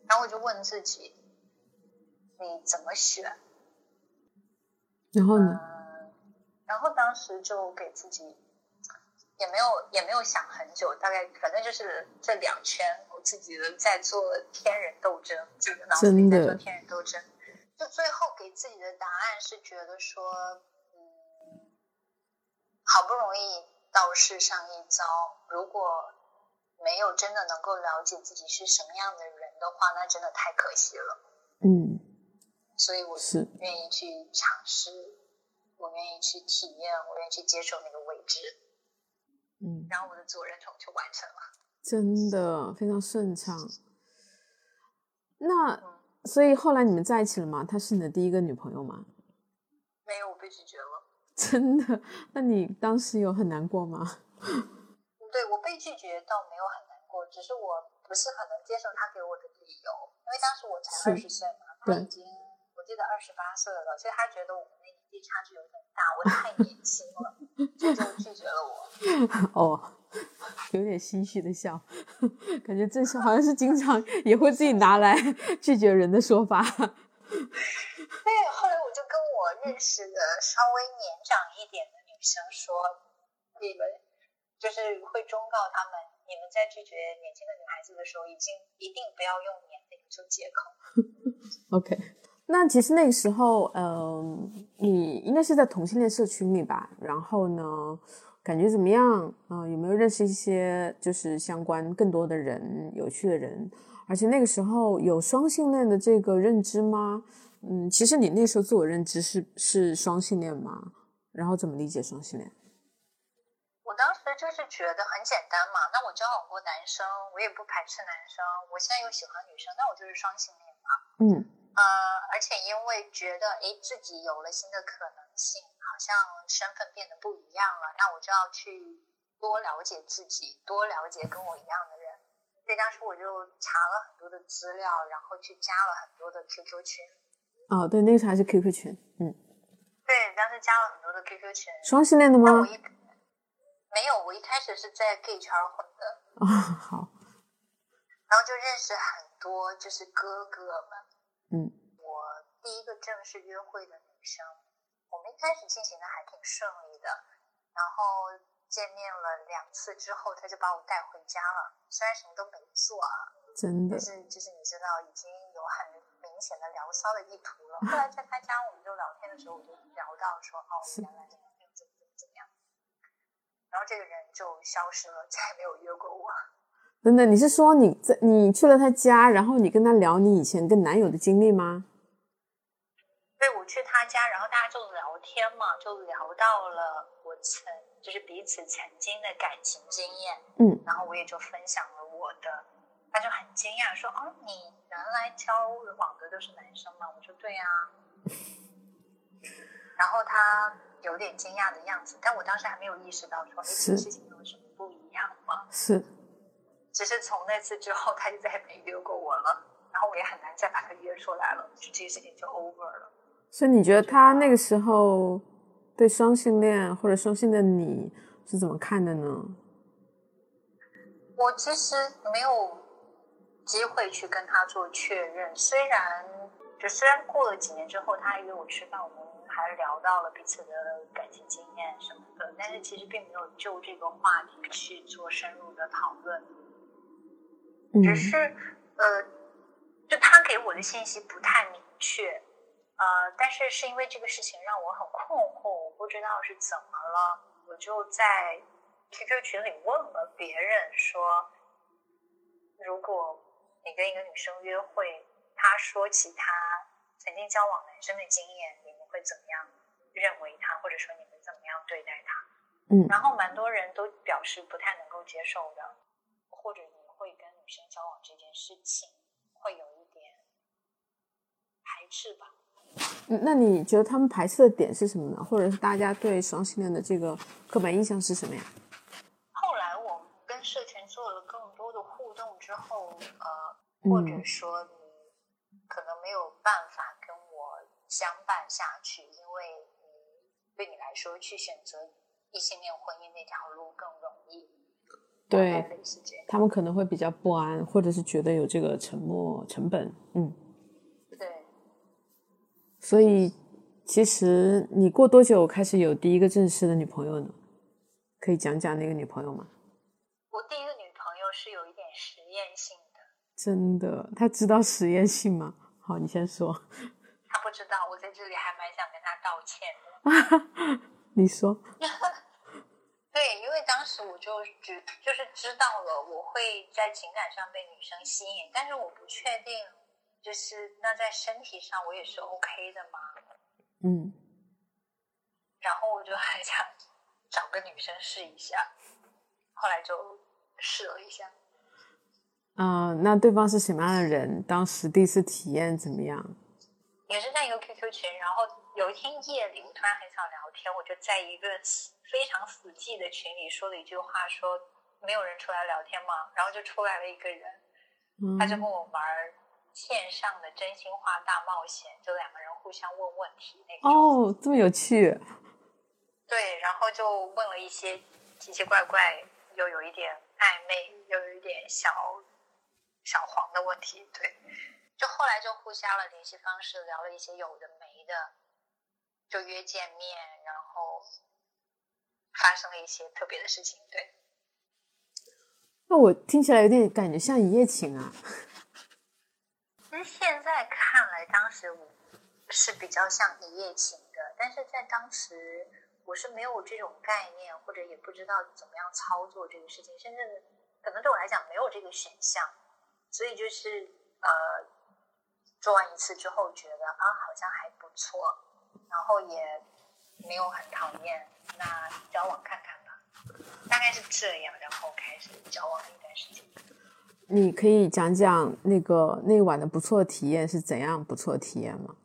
[0.06, 1.14] 然后我就问自己，
[2.38, 3.38] 你怎么选？
[5.12, 5.60] 然后呢？
[6.66, 8.36] 然后当时就给自己。
[9.36, 17.20] 也没有也没有想很久，大概反正就是这两圈，我自己的在做天人斗争，自己的脑子里在做天人斗争。
[17.78, 20.22] 就最后给自己的答案是觉得说，
[20.92, 21.72] 嗯，
[22.84, 25.04] 好不容易到世上一遭，
[25.48, 25.82] 如果
[26.78, 31.18] 没有真的能够了解自己是什么样的人的话，那真的太可惜了。
[31.62, 31.98] 嗯，
[32.76, 34.90] 所以我是愿意去尝试，
[35.76, 38.40] 我愿意去体验，我愿意去接受那个未知。
[39.60, 41.36] 嗯，然后我的自我认同就完成了，
[41.82, 43.56] 真的非常顺畅。
[45.38, 45.93] 那
[46.24, 47.64] 所以后来你们在一起了吗？
[47.64, 49.04] 她是你的第一个女朋友吗？
[50.06, 51.02] 没有，我被拒绝了。
[51.36, 52.00] 真的？
[52.32, 54.18] 那你当时有很难过吗？
[54.40, 59.90] 对我被拒绝倒没有很难过，只是我不是很能接受他给我的理由，
[60.24, 62.22] 因为当时我才二十岁嘛，他已经
[62.76, 67.34] 我记得二十八岁了，所以他觉得我们的年纪差距有点大，我太年轻了。
[67.74, 67.90] 就
[68.22, 68.86] 拒绝了我
[69.58, 69.80] 哦，
[70.72, 71.80] 有点心虚的笑，
[72.66, 75.14] 感觉这是好像是经常也会自己拿来
[75.60, 76.62] 拒绝人的说法。
[76.62, 82.74] 对，后来我就跟我认识的稍微年长一点的女生说，
[83.60, 83.86] 你们
[84.58, 84.80] 就是
[85.12, 90.58] 会忠告他们，你们在拒绝年轻的女孩子的时候，已经一定不要用年龄做借口。
[91.76, 91.98] OK。
[92.46, 96.90] 那其实那个时候，嗯，你应该是在同性恋社群里吧？
[97.00, 97.62] 然后呢，
[98.44, 99.02] 感觉怎么样？
[99.48, 103.70] 啊，有没有认识一些就是相关更多的人、有趣的人？
[104.06, 107.24] 而且那个时候有双性恋的这个认知吗？
[107.64, 110.92] 嗯，其实你那时候自我认知是是双性恋吗？
[111.32, 112.44] 然后怎么理解双性恋？
[113.80, 117.00] 我当时就是觉得很简单嘛，那我交往过男生，
[117.32, 120.88] 我也不排斥男生，我现在又喜欢女生，那我就是双性恋嘛。
[121.24, 121.28] 嗯。
[121.74, 121.82] 呃，
[122.30, 125.58] 而且因为觉得哎自己有了新的可能性，
[125.94, 126.10] 好像
[126.48, 128.98] 身份变得不一样了，那我就要去
[129.38, 132.10] 多了解自己，多了解跟我一样的人。
[132.66, 133.22] 所以当时我就
[133.62, 137.04] 查了很多的资料，然后去加了很多的 QQ 群。
[137.70, 138.90] 哦，对，那个时候还是 QQ 群，
[139.22, 139.30] 嗯。
[140.04, 141.72] 对，当时加了很多的 QQ 群。
[141.84, 142.50] 双性恋的吗？
[142.50, 142.76] 我一
[143.94, 146.02] 没有，我一开始是在 gay 圈混的。
[146.42, 147.08] 啊，好。
[148.26, 150.98] 然后就认识很多就是哥哥们。
[151.52, 152.24] 嗯，我
[152.62, 154.44] 第一个正式约会的女生，
[155.14, 157.06] 我们一开始进行的还挺顺利的，
[157.70, 158.34] 然后
[158.66, 165.86] 见面了两次之后，他就把我带回家了，虽然什么都没做啊，真的，但是就是你知道已经有很
[166.18, 167.78] 明显的聊骚的意图了。
[167.86, 172.42] 后来在他家，我们就聊天的时候，我就聊到说，哦，原来这个人怎么怎么怎么样，
[173.70, 176.26] 然后这个人就消失了，再也没有约过我。
[177.06, 181.86] 等等，你是说你在你去了他家，然后你跟他聊你以前跟男友的经历吗？
[183.44, 187.66] 对，我去他家，然后大家就聊天嘛，就聊到了我曾
[188.00, 192.64] 就是彼此曾经的感情经验，嗯，然后我也就分享了我的，
[193.12, 197.64] 他就很惊讶说：“哦，你原来交往的都是男生吗？”我说：“对呀。”
[199.98, 205.68] 然后他有点惊讶的样子，但我当时还没有意识到说，哎，这个事情有什么不一样吗？
[205.70, 206.02] 是。
[206.94, 213.10] 只是从那次之后，他就再也没约过我了，然后我也很难再把他约出来了，就这个事情就 over 了。
[213.56, 215.40] 所以你觉得他那个时候
[215.96, 218.12] 对双性恋或者双性的你
[218.44, 219.44] 是怎么看的呢？
[221.36, 221.94] 我其实
[222.32, 222.76] 没有
[223.64, 226.24] 机会去跟他做确认，虽然
[226.80, 230.72] 就虽然过了几年之后，他还约我吃饭，我们还聊到了彼此的
[231.14, 236.42] 感情经验什么的，但是其实并没有就这个话题去做深入的讨论，
[238.02, 238.36] 只是
[238.96, 239.22] 呃，
[240.08, 242.42] 就他给我的信息不太明确，
[242.96, 248.60] 呃，但是是因为这个事情让我很困惑，我不知道是怎么了，我就在。
[249.10, 251.48] QQ 群里问了别人说，
[252.84, 253.40] 如果
[253.84, 256.50] 你跟一个女生约会，她说起她
[257.18, 259.68] 曾经交往男生的经验，你们会怎么样
[260.14, 262.34] 认为她，或者说你们怎么样对待她？
[262.90, 265.94] 嗯，然后蛮多人都表示不太能够接受的，
[266.50, 269.08] 或者你会跟女生交往这件事情
[269.52, 270.34] 会有一点
[271.84, 272.52] 排斥吧？
[273.28, 275.42] 嗯，那你觉得他们排斥的点是什么呢？
[275.42, 278.62] 或者是大家对双性恋的这个刻板印象是什么呀？
[279.52, 283.46] 后来我跟社群做了更多的互动之后，呃，
[284.10, 284.84] 或者说
[285.70, 290.08] 你可能没有办法跟我相伴下去，因为你
[290.76, 291.98] 对你来说去选择
[292.52, 294.68] 异性恋婚姻那条路更容易。
[295.48, 295.84] 对，
[296.48, 300.12] 他们可能会比较不安，或者是觉得有这个沉默成本。
[300.34, 300.63] 嗯，对。
[303.04, 303.52] 所以，
[304.06, 307.50] 其实你过多久开始有第一个正式的女朋友呢？
[308.40, 309.68] 可以讲讲那个女朋友吗？
[310.48, 313.20] 我第一个女朋友是有一点实验性的，
[313.54, 315.74] 真的，她知道实验性吗？
[316.00, 316.72] 好，你先说。
[316.72, 321.00] 他不知道，我在这里还蛮想跟他道歉的。
[321.36, 321.76] 你说。
[323.36, 329.74] 对，因为当时我就知，就是知道了我会在情感上被女生吸引，但是我不确定，
[330.44, 333.18] 就是那在身体上我也是 OK 的嘛？
[334.04, 334.32] 嗯。
[335.80, 336.84] 然后我就还想
[337.50, 338.92] 找个女生试一下，
[339.72, 340.38] 后来就。
[340.76, 341.48] 试了一下，
[342.76, 344.60] 嗯，那对方是什么样的人？
[344.64, 346.36] 当时第一次体验怎么样？
[347.28, 351.68] 也是在一个 QQ 群，然后有一天夜里，我突然很想聊天，我就在一个
[352.28, 354.76] 非常死寂的群里说了一句话，说
[355.22, 356.50] 没有人出来聊天吗？
[356.56, 357.62] 然后就出来了一个人，
[358.58, 359.22] 他就跟我玩
[359.94, 364.10] 线上的真心话大冒险，就两个人互相问问题那种。
[364.10, 365.30] 哦，这么有趣。
[366.46, 368.20] 对，然后就问了一些
[368.58, 369.42] 奇奇怪怪
[369.76, 370.38] 又有一点。
[370.56, 372.08] 暧昧又有一点小
[373.24, 374.56] 小黄的问题，对，
[375.18, 378.32] 就后来就互加了联系方式，聊了一些有的没的，
[379.50, 381.20] 就约见面，然后
[382.54, 384.34] 发生了一些特别的事情，对。
[386.06, 388.32] 那我听起来有点感觉像一夜情啊。
[390.14, 392.06] 其实现在看来，当时我
[392.68, 395.84] 是比较像一夜情的，但是在当时。
[396.26, 400.64] 我是没有这种概念，或者也不知道怎么样操作这个事情，甚至
[401.02, 402.66] 可能对我来讲没有这个选项，
[403.30, 404.08] 所以就是
[404.40, 404.50] 呃，
[405.82, 408.56] 做完一次之后觉得啊好像还不错，
[409.10, 409.82] 然后也
[410.48, 411.46] 没有很讨厌，
[411.76, 413.20] 那交往看看吧，
[413.90, 416.64] 大概是这样，然后开始交往了一段时间。
[417.48, 422.16] 你可以讲讲那个那晚的不错体验是怎样不错体验吗？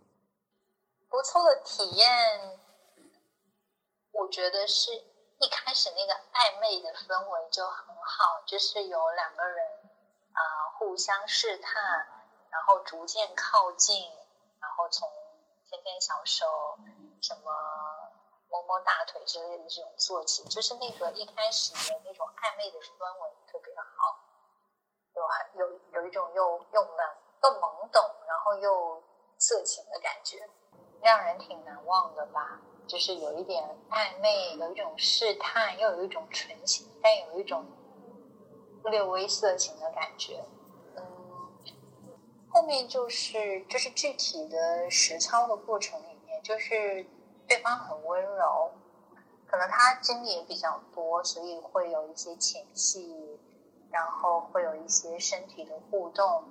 [1.10, 2.60] 不错的体验。
[4.12, 9.66] 我觉得是一开始那个暧昧的氛围就很好，就是有两个人
[10.34, 10.42] 啊
[10.78, 11.82] 互相试探，
[12.50, 14.04] 然后逐渐靠近，
[14.60, 15.08] 然后从
[15.70, 16.46] 牵牵小手、
[17.22, 17.52] 什么
[18.50, 24.20] 摸摸大腿之类的这种做起，就是那个一开始的那种暧昧的氛围特别好，
[25.20, 26.98] 有很有有一种又又懵
[27.44, 29.04] 又懵懂，然后又
[29.38, 30.50] 色情的感觉，
[31.02, 32.62] 让人挺难忘的吧。
[32.88, 37.66] 就是有一点暧昧，有一种试探，又有一种纯情，但有一种
[38.86, 40.44] 略微色情的感觉。
[40.96, 41.04] 嗯，
[42.50, 47.06] 后面就是就是具体的实操的过程里面，就是
[47.48, 48.72] 对方很温柔，
[49.46, 53.29] 可能他经历也比较多，所以会有一些前戏，
[53.92, 56.44] 然后会有一些身体的互动。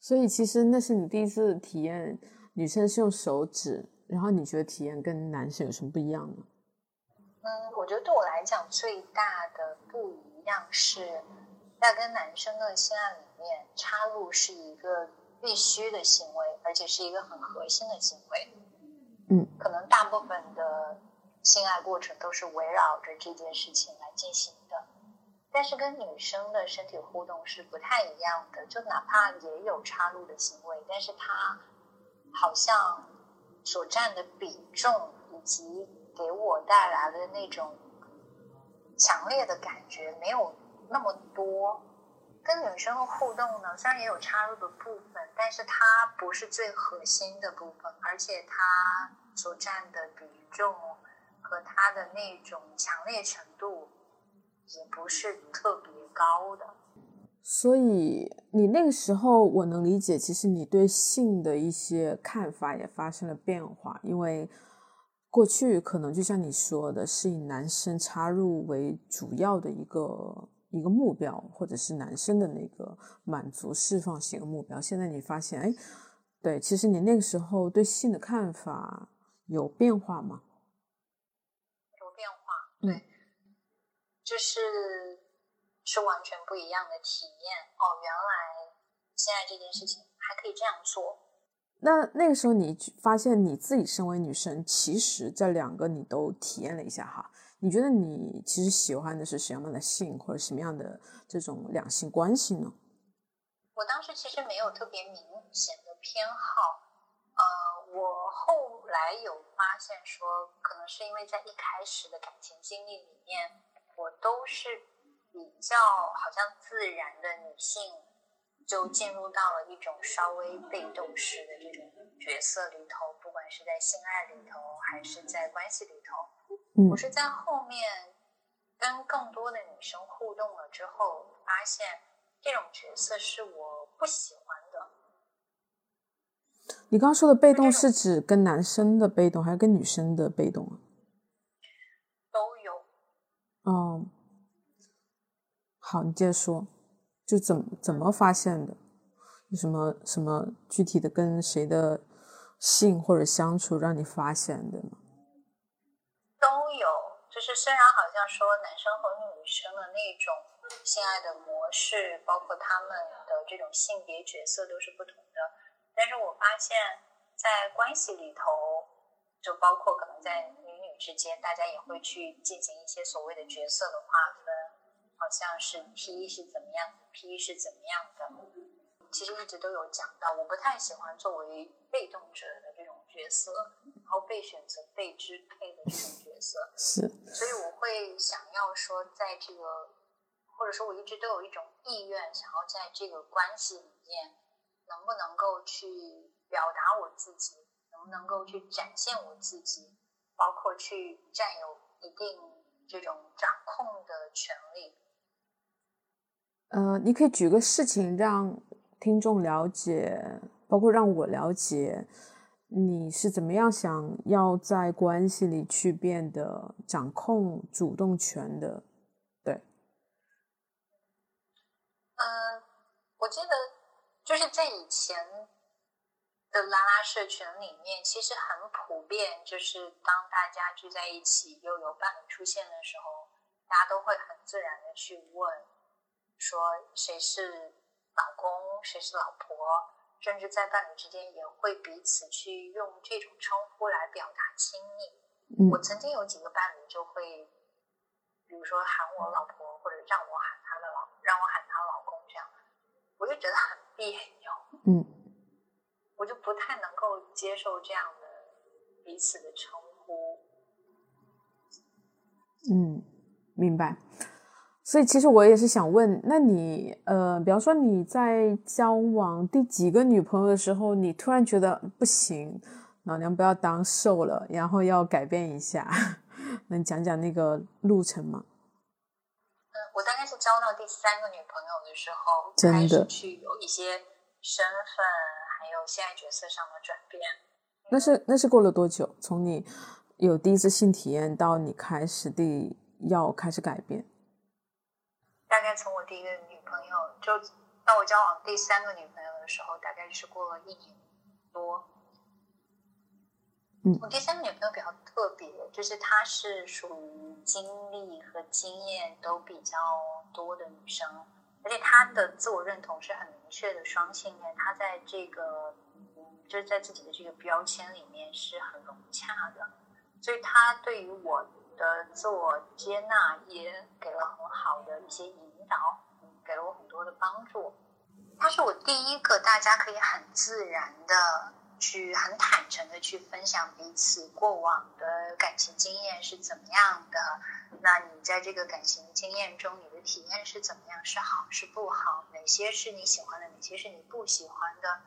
[0.00, 2.18] 所以其实那是你第一次体验
[2.54, 3.88] 女生是用手指。
[4.08, 6.42] 然后你觉得体验跟男生有什么不一样呢？
[7.40, 9.22] 嗯，我觉得对我来讲最大
[9.56, 11.22] 的不一样是，
[11.80, 15.08] 在跟男生的性爱里面，插入是一个
[15.40, 18.54] 必须的行为，而且是一个很核心的行为。
[19.30, 21.00] 嗯，可能大部分的
[21.42, 24.76] 性爱过程都是围绕着这件事情来进行的，
[25.52, 31.60] 但是跟女生的身体互动是不太一样的，就哪怕也有插入的行为，但是它
[32.32, 33.08] 好像。
[33.64, 37.78] 所占的比重，以及给我带来的那种
[38.98, 40.52] 强烈的感觉，没有
[40.88, 41.80] 那么多。
[42.42, 50.74] 跟女生的互动呢，虽然也有插入的部分，但是它不是最核心的部分，而且它所占的比重
[51.40, 53.91] 和它的那种强烈程度
[54.76, 56.64] 也不是特别高的。
[57.42, 64.48] 所以你那个时候，我能理解，其实你对性的一些看法也发生了变化，因为
[65.30, 70.48] 过去可能就像你说的，是以男生插入为主要的一个。
[70.74, 74.80] 一个目标，或者是男生的那个满足释放性的目标。
[74.80, 75.74] 现在你发现，哎，
[76.40, 79.10] 对，其实你那个时候对性的看法
[79.48, 80.40] 有变化吗？
[82.00, 82.46] 有变化，
[82.80, 83.02] 对，
[84.32, 85.20] 就是
[85.84, 87.52] 是完全不一样的体验。
[87.76, 88.72] 哦，原来
[89.14, 91.18] 现在这件事情还可以这样做。
[91.80, 97.30] 那那个时候你发现你自己身为女生，其实这两个你都体验了一下哈。
[97.58, 102.72] 你觉得你其实喜欢的是什么样的性，或者什么样的这种两性关系呢？
[103.74, 105.14] 我当时其实没有特别明
[105.52, 106.80] 显的偏好，
[107.36, 110.26] 呃，我后来有发现说，
[110.62, 113.62] 可能是因为在一开始的感情经历里面，
[114.02, 114.68] 我都是
[115.30, 117.80] 比较好像自然的女性，
[118.66, 121.88] 就进入到了一种稍微被动式的这种
[122.18, 124.58] 角色里头，不管是在性爱里头，
[124.90, 126.90] 还是在关系里头。
[126.90, 127.80] 我是在后面
[128.76, 131.86] 跟更多的女生互动了之后，发现
[132.40, 134.90] 这种角色是我不喜欢的。
[136.88, 140.81] 你刚刚说的被动是指跟男生的被动，还是跟女生的被动啊？
[143.62, 143.76] 都有。
[143.76, 144.06] 哦，
[145.78, 146.66] 好，你接着说，
[147.26, 148.76] 就怎怎么发现的？
[149.50, 152.00] 有什么什么具体的跟谁的
[152.58, 154.98] 性或者相处让你发现的吗？
[157.32, 160.36] 就是虽然好像说男生和女生的那种
[160.84, 162.90] 性爱的模式，包括他们
[163.24, 165.40] 的这种性别角色都是不同的，
[165.96, 166.76] 但是我发现，
[167.34, 168.44] 在关系里头，
[169.40, 170.44] 就包括可能在
[170.98, 174.54] 之间，大家也会去进行一些所谓的角色的划分，
[175.16, 178.28] 好像是 P 是怎么样的，P 是怎么样的。
[179.12, 183.52] 其实一直都有讲到，我不太喜欢作为被动者的这种角色，
[183.84, 186.72] 然后被选择、被支配的这种角色。
[186.78, 187.00] 是。
[187.34, 189.90] 所以我会想要说，在这个，
[190.56, 194.34] 或者说我一直都有一种意愿，想要在这个关系里面，
[194.88, 197.56] 能不能够去表达我自己，
[197.90, 199.94] 能不能够去展现我自己，
[200.42, 202.26] 包括去占有一定
[202.88, 204.98] 这种掌控的权利。
[206.70, 208.60] 呃，你可以举个事情让。
[209.02, 212.06] 听众了解，包括让我了解，
[212.68, 218.84] 你是怎么样想要在关系里去变得掌控主动权的？
[219.42, 219.54] 对。
[222.14, 222.62] 嗯，
[223.18, 223.48] 我记得
[224.24, 225.16] 就是在以前
[226.52, 233.28] 的拉拉社群里面，其实很普遍，就是当大家聚在一起，又有伴侣出现的时候，
[233.66, 235.66] 大家都会很自然的去问，
[236.38, 236.60] 说
[236.94, 237.74] 谁是。
[238.14, 239.56] 老公，谁是老婆？
[240.20, 245.72] 甚至在伴侣之间也会彼此去用这种称呼来表达亲密。
[245.72, 247.50] 我曾经有几个伴侣就会，
[248.46, 252.46] 比如说喊我老婆，或者让我喊他的老，让我喊他老公这样，
[253.16, 254.52] 我就觉得很别扭。
[254.84, 255.21] 嗯，
[256.22, 258.28] 我就不太能够接受这样的
[259.04, 259.72] 彼此的称
[260.06, 260.38] 呼。
[262.72, 263.02] 嗯，
[263.56, 263.96] 明白。
[264.84, 272.62] 所以其实我也是想问，那你呃，比方说你在交往第几个女朋友的时候，你突然觉得不行，
[273.02, 275.90] 老娘不要当受了，然后要改变一下，
[276.70, 278.44] 能讲讲那个路程吗？
[278.44, 283.98] 嗯，我大概是交到第三个女朋友的时候，开始去有一些
[284.40, 285.04] 身份
[285.62, 287.22] 还有现在角色上的转变。
[287.90, 289.14] 那是那是过了多久？
[289.20, 289.64] 从你
[290.16, 292.76] 有第一次性体验到你开始第
[293.08, 294.04] 要开始改变？
[295.46, 297.38] 大概从我第一个女朋友就
[297.84, 300.96] 到我交往第三个女朋友的时候，大概是过了一年
[301.52, 301.84] 多。
[303.84, 309.76] 嗯，我第三个女朋友比较特别，就是她是属于经历和经验都比较
[310.32, 311.26] 多的女生，
[311.64, 315.74] 而且他的自我认同是很明确的双性恋，他在这个
[316.16, 319.70] 嗯就是在自己的这个标签里面是很融洽的，
[320.20, 321.46] 所以他对于我。
[321.74, 325.98] 的自我接纳也给了很好的一些引导，
[326.44, 327.74] 给了我很多的帮助。
[328.38, 337.18] 他是我第一个大家可以很自然的去很坦诚的去分享彼此过往的感情经验是怎么样的。
[337.80, 341.04] 那你在这个感情经验中，你体验是怎么样？
[341.04, 342.24] 是好是不好？
[342.32, 343.48] 哪些是你喜欢的？
[343.48, 345.00] 哪些是你不喜欢的？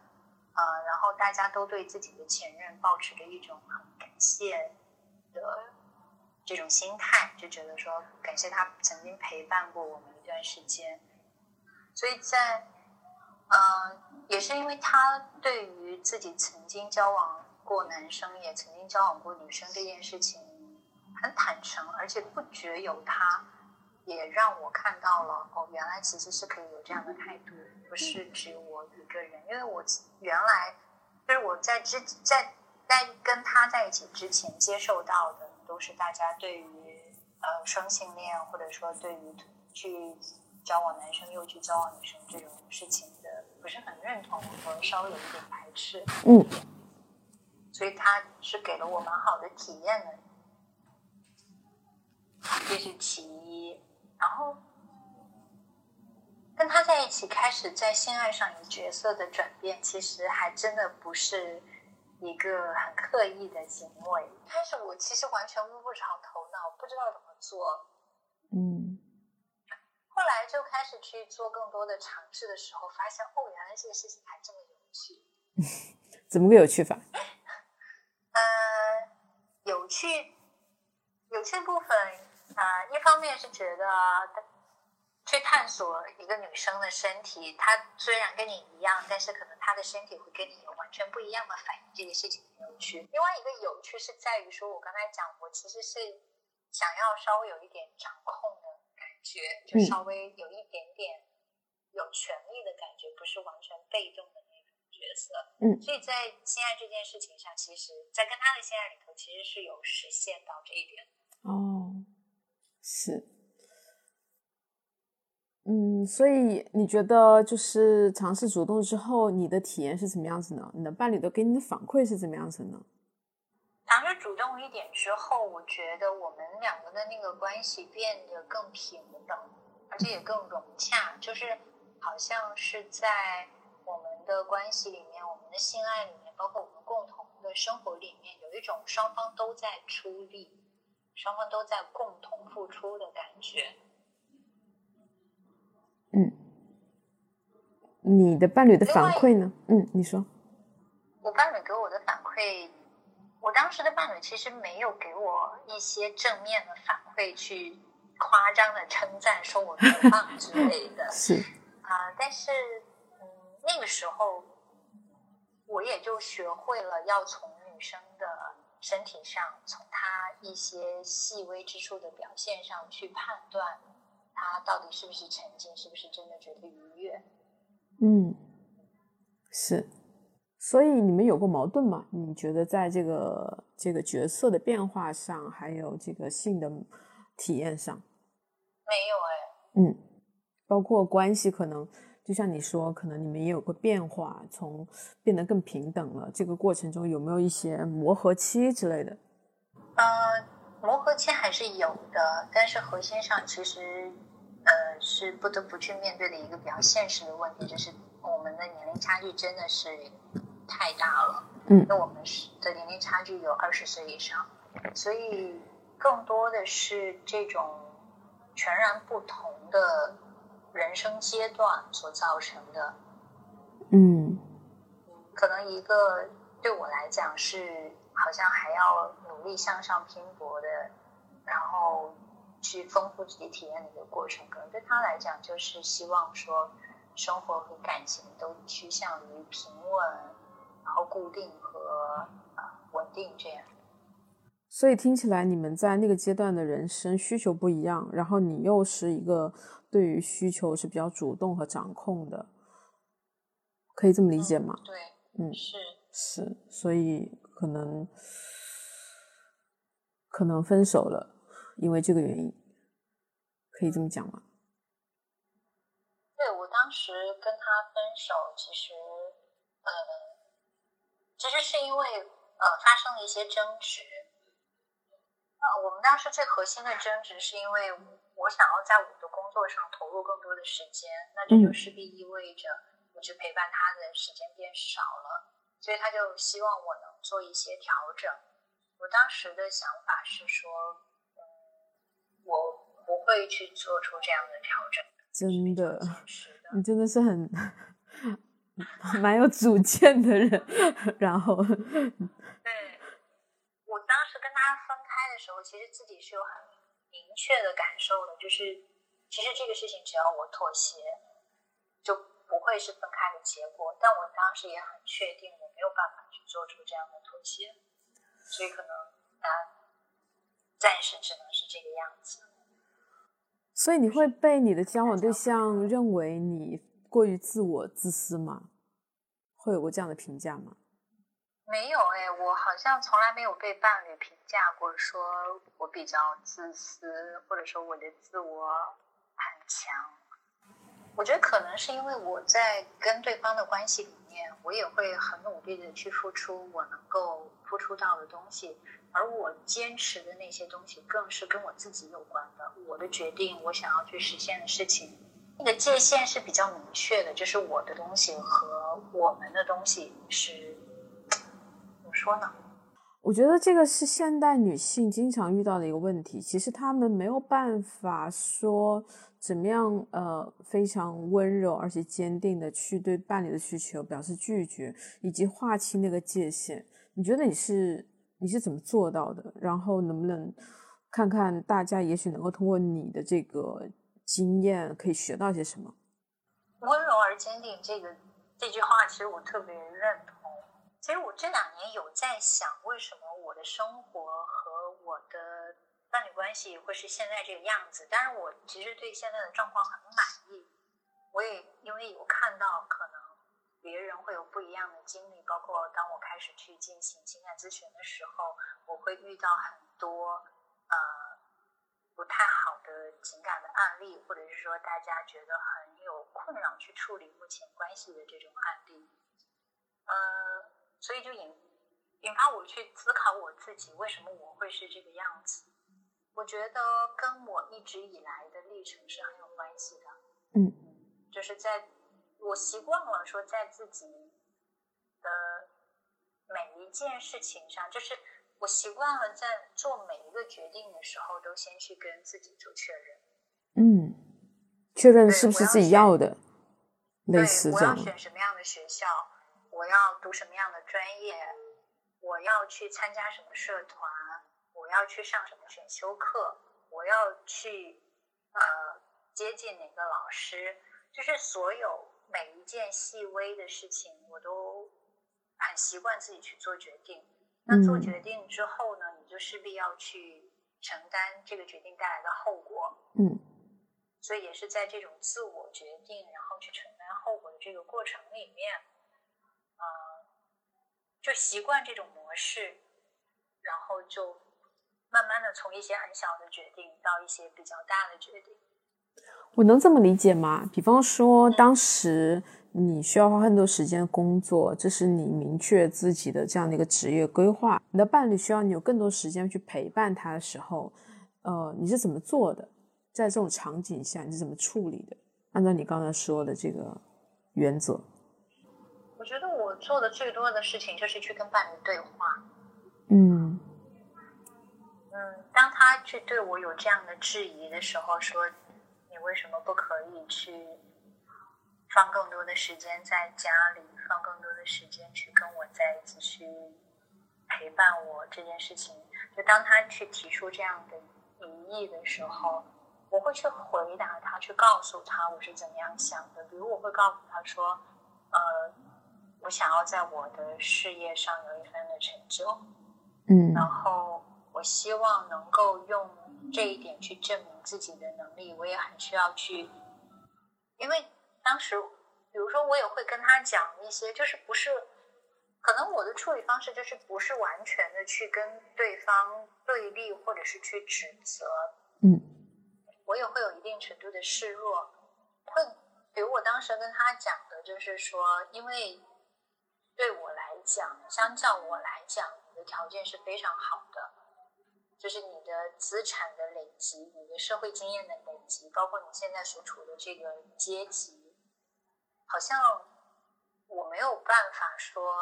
[0.54, 4.72] 呃，然后大家都对自己的前任保持着一种很感谢
[5.34, 5.74] 的
[6.46, 11.00] 这种心态，就觉得说感谢他曾经陪伴过我们一段时间。
[11.94, 12.68] 所以在，
[13.50, 20.42] 嗯，也是因为他对于自己曾经交往过男生，也曾经交往过女生这件事情
[21.22, 23.46] 很坦诚，而且不觉有他，
[24.06, 27.54] 也让我看到了哦，原来其实是可以有这样的态度，
[27.90, 29.44] 不是只有我一个人。
[29.50, 29.84] 因为我
[30.22, 30.76] 原来
[31.28, 32.54] 就是我在之在
[32.88, 39.36] 在跟他在一起之前接受到的，都是大家对于呃双性恋或者说对于
[39.74, 40.18] 去。
[40.66, 46.44] 交往男生又去交往女生这种事情的不是很认同和稍微有一点排斥，嗯，
[47.72, 50.18] 所以他是给了我蛮好的体验的，
[52.68, 53.80] 这是其一。
[54.18, 54.58] 然后
[56.56, 61.62] 跟他在一起，开始在性爱上有角色的转变，其实还真的不是
[62.20, 64.30] 一个很刻意的行为。
[64.48, 67.88] 开始我其实完全摸不着头脑，不知道怎么做，
[68.52, 69.00] 嗯。
[70.08, 75.22] 后来就开始去做更多的尝试的时候，发现哦，原来这个事情还这么有趣。
[76.30, 76.98] 怎么个有趣法？
[78.32, 78.42] 呃，
[79.64, 80.08] 有趣，
[81.30, 81.90] 有趣部分
[82.56, 83.86] 啊，一方面是觉得
[85.26, 93.08] 去探索一个女生的身体，她虽然跟你一样，但是可能她的身体会跟你有完全不一样的反应，这个事情很有趣。
[93.12, 96.00] 另外一个有趣是在于说，我刚才讲，我其实是
[96.72, 99.06] 想要稍微有一点掌控的感。
[99.26, 101.26] 觉就稍微有一点点
[101.94, 105.34] 有权利的感觉，不是完全被动的那种角色。
[105.66, 111.04] 嗯，所以在性爱这件事情上，其实，在跟他的性爱里头，其实是有实现到这一点。
[111.04, 111.25] 哦，
[112.88, 113.28] 是。
[115.64, 120.70] 嗯，所以你觉得就是尝试主动之后，你的体验是怎么样子呢？
[120.76, 122.80] 你的伴侣都给你的反馈是怎么样子呢？
[123.88, 129.36] 尝试主动一点之后，我觉得我们两个的那个关系变得更平等，
[129.90, 131.18] 而且也更融洽。
[131.20, 131.58] 就是
[132.00, 133.48] 好像是在
[133.86, 140.52] 我们的关系里面，我们的性爱里面，包括我们共同的生活里面，有一种双方都在出力，
[141.16, 143.76] 双方都在共同付出的感觉。
[146.12, 146.32] 嗯，
[148.02, 149.52] 你的伴侣的反馈呢？
[149.68, 150.26] 嗯，你说。
[151.22, 152.70] 我伴侣给我的反馈。
[153.42, 157.78] 我当时的伴侣其实没有给我一些正面的反馈，去
[158.18, 161.10] 夸张的称赞说我多 棒之类的。
[161.12, 161.36] 是
[161.82, 162.52] 啊，但是
[163.22, 163.28] 嗯，
[163.68, 164.44] 那个时候
[165.68, 168.26] 我也就学会了要从女生的
[168.86, 173.66] 身体上，从他一些细微之处的表现上去判断
[174.32, 177.24] 他到底是不是沉浸，是不是真的觉得愉悦。
[178.00, 178.36] 嗯，
[179.50, 179.90] 是。
[180.60, 182.06] 所以你们有过矛盾吗？
[182.12, 186.70] 你觉得在这个这个角色的变化上，还有这个性的
[187.38, 189.82] 体验上，没有哎。
[189.82, 189.98] 嗯，
[190.68, 191.88] 包括关系，可能
[192.26, 194.86] 就像你说，可能你们也有个变化，从
[195.24, 196.30] 变得更平等了。
[196.34, 199.16] 这个过程中有没有一些磨合期之类的？
[199.96, 200.06] 呃，
[200.82, 204.12] 磨合期还是有的，但是核心上其实
[204.64, 209.88] 呃是不得不去面对的一个比较现实的问题，就是我们的年龄差距真的是。
[210.68, 214.44] 太大了，嗯，那我们是的年龄差距有二十岁以上，
[214.96, 215.54] 所以
[215.96, 217.64] 更多的是这种
[218.56, 220.16] 全然不同的
[220.76, 222.94] 人生阶段所造成的，
[223.90, 224.38] 嗯，
[225.34, 226.30] 可能一个
[226.62, 230.68] 对我来讲是好像还要努力向上拼搏的，
[231.46, 232.14] 然后
[232.62, 236.70] 去丰富自己体验的一个过程，可能对他来讲就是希望说
[237.16, 240.36] 生活和感情都趋向于平稳。
[240.86, 243.66] 然后固定和啊稳定这样，
[244.76, 249.54] 所以听起来你们在那个阶段的人生需求不一样，然后你又是一个
[249.90, 252.46] 对于需求是比较主动和掌控的，
[253.94, 254.76] 可以这么理解吗？
[254.84, 255.00] 对，
[255.40, 255.78] 嗯，是
[256.12, 258.06] 是，所以可能
[260.28, 261.34] 可能分手了，
[261.78, 262.52] 因为这个原因，
[263.72, 264.44] 可以这么讲吗？
[266.36, 268.92] 对我当时跟他分手，其实
[269.84, 269.90] 呃。
[271.38, 274.02] 其实是因为呃发生了一些争执，
[275.66, 277.92] 呃，我们当时最核心的争执是因为
[278.36, 282.70] 我想要在我的工作上投入更多的时间，那这就势必意味着
[283.14, 285.50] 我去陪伴他的时间变少了，
[285.82, 288.30] 所以他就希望我能做一些调整。
[289.00, 290.70] 我当时的想法是说，
[291.36, 291.42] 嗯，
[292.46, 295.04] 我不会去做出这样的调整。
[295.34, 296.00] 真的，
[296.76, 297.50] 你真的是很
[299.22, 300.64] 蛮有主见的人。
[301.20, 302.14] 然后，对
[303.96, 306.52] 我当时跟他分开的时候，其实自己是有很
[307.08, 308.76] 明确的感受的，就是
[309.32, 311.00] 其实这个事情只要我妥协，
[312.04, 312.12] 就
[312.44, 313.96] 不会是分开的结果。
[313.96, 317.72] 但我当时也很确定，我没有办法去做出这样的妥协。
[318.52, 318.92] 所以可能
[319.40, 319.48] 啊，
[320.78, 322.44] 暂时只能是这个样子。
[323.74, 326.78] 所以你会被你的交往对象认为你
[327.10, 328.72] 过于自我、自私吗？
[329.56, 330.76] 会有过这样的评价吗？
[331.68, 335.20] 没有哎，我好像从来没有被伴侣评价过，说
[335.78, 338.70] 我比较自私，或者说我的自我
[339.36, 339.92] 很强。
[341.16, 348.78] 我觉得可能是因为我在跟对方的关系里面，我也会很努力的去付出我能够付出到的东西，
[349.12, 352.72] 而我坚持的那些东西更是跟我自己有关的。
[352.86, 355.18] 我的决定，我想要去实现的事情，
[355.58, 360.78] 那个界限是比较明确的，就是我的东西和我们的东西是
[362.06, 362.54] 怎么说呢？
[363.22, 366.40] 我觉得这个是现代女性经常遇到的一个问题。
[366.40, 369.04] 其实她们没有办法说。
[369.38, 370.08] 怎么样？
[370.10, 374.92] 呃，非常温柔而且坚定的去对伴侣的需求表示拒绝，
[375.22, 376.84] 以及划清那个界限。
[377.14, 379.54] 你觉得你是你是怎么做到的？
[379.62, 380.52] 然后能不能
[381.12, 383.88] 看看大家也许能够通过你的这个
[384.26, 385.94] 经验可以学到些什么？
[386.80, 388.16] 温柔而坚定，这个
[388.58, 390.35] 这句话其实我特别认同。
[391.06, 395.76] 其实我这两年有在想，为什么我的生活和我的。
[396.10, 400.68] 伴侣关系会是现在这个样子，但是我其实对现在的状况很满意。
[401.32, 403.22] 我也因为有看到可能
[403.84, 410.44] 别人会有不一样的经历，包括当我开始去进行情感咨询的时候，我会遇到很多
[410.88, 410.98] 呃
[412.16, 419.08] 不太好的情感的案例，或者是说大家觉得很有困扰去处理目前关系的这种案例。
[420.08, 421.56] 呃，所以就引
[422.22, 425.66] 引发我去思考我自己为什么我会是这个样子。
[426.34, 426.82] 我觉得
[427.18, 430.06] 跟我一直以来的历程是很有关系的。
[430.60, 431.88] 嗯，就是在
[432.40, 434.06] 我习惯了说，在自己
[435.22, 435.30] 的
[436.48, 438.18] 每一件事情上，就是
[438.60, 443.18] 我习惯了在做每一个决定的时候，都先去跟自己做确认。
[443.76, 444.16] 嗯，
[444.94, 446.36] 确认是不是自己要的，
[447.26, 447.94] 类似这样。
[447.94, 449.06] 我要选什么样的学校？
[449.86, 451.36] 我要读什么样的专业？
[452.20, 454.12] 我要去参加什么社团？
[454.74, 456.60] 我要去上什么选修课？
[456.90, 458.02] 我要去
[458.54, 458.62] 呃
[459.36, 460.76] 接近哪个老师？
[461.14, 464.90] 就是所有每一件细微的事情，我都
[465.60, 467.24] 很习惯自己去做决定。
[467.66, 472.98] 那做决定之后呢，你就势必要去承担这个决定带来的后果。
[473.20, 473.38] 嗯，
[474.20, 478.82] 所以也是在这种自我决定，然后去承担后果的这个过程里面，
[479.78, 479.86] 呃，
[481.22, 482.62] 就习惯这种模式，
[483.62, 484.36] 然后就。
[485.12, 488.54] 慢慢的从一些很小的决定到一些比较大的决定，
[489.54, 490.70] 我能这么理解吗？
[490.74, 497.82] 比方说，当时你需要花很多时间工作，这是你明确自己的这样的一个职业规划。
[497.92, 500.92] 你的伴侣需要你有更多时间去陪伴他的时候，
[501.44, 502.68] 呃，你是怎么做的？
[503.14, 505.16] 在这种场景下，你是怎么处理的？
[505.54, 507.00] 按照你刚才说的这个
[507.54, 508.04] 原则，
[509.26, 512.08] 我觉得我做的最多的事情就是去跟伴侣对话。
[513.10, 513.60] 嗯。
[515.12, 518.48] 嗯，当他去对我有这样的质疑的时候，说
[519.10, 520.54] 你为什么不可以去
[521.90, 526.46] 放更多的时间在家里，放更多的时间去跟我在一起去
[527.50, 528.96] 陪伴我这件事情？
[529.36, 530.96] 就当他去提出这样的
[531.44, 532.64] 疑义的时候，
[533.10, 536.44] 我会去回答他，去告诉他我是怎么样想的。
[536.44, 537.66] 比如我会告诉他说，
[538.30, 538.74] 呃，
[539.46, 542.46] 我想要在我的事业上有一番的成就，
[543.30, 544.24] 嗯，然后。
[544.56, 546.10] 我希望能够用
[546.54, 549.70] 这一点去证明自己的能力，我也很需要去，
[550.78, 551.06] 因为
[551.44, 551.76] 当时，
[552.32, 554.70] 比如说我也会跟他讲一些，就是不是，
[555.60, 561.46] 可能我的处理方式就是不是完全的去跟对方对立，或者是去指责，
[562.02, 562.16] 嗯，
[563.06, 564.90] 我也会有一定程度的示弱，
[565.48, 565.62] 会，
[566.14, 569.02] 比如我当时跟他讲的就是说，因为
[569.96, 574.14] 对我来讲，相较我来讲，你的条件是非常好的。
[574.98, 581.36] 就是你的资产的累积，你的社会经验的累积，包括你现在所处的这个阶级，
[582.26, 582.60] 好像
[583.68, 585.14] 我没有办法说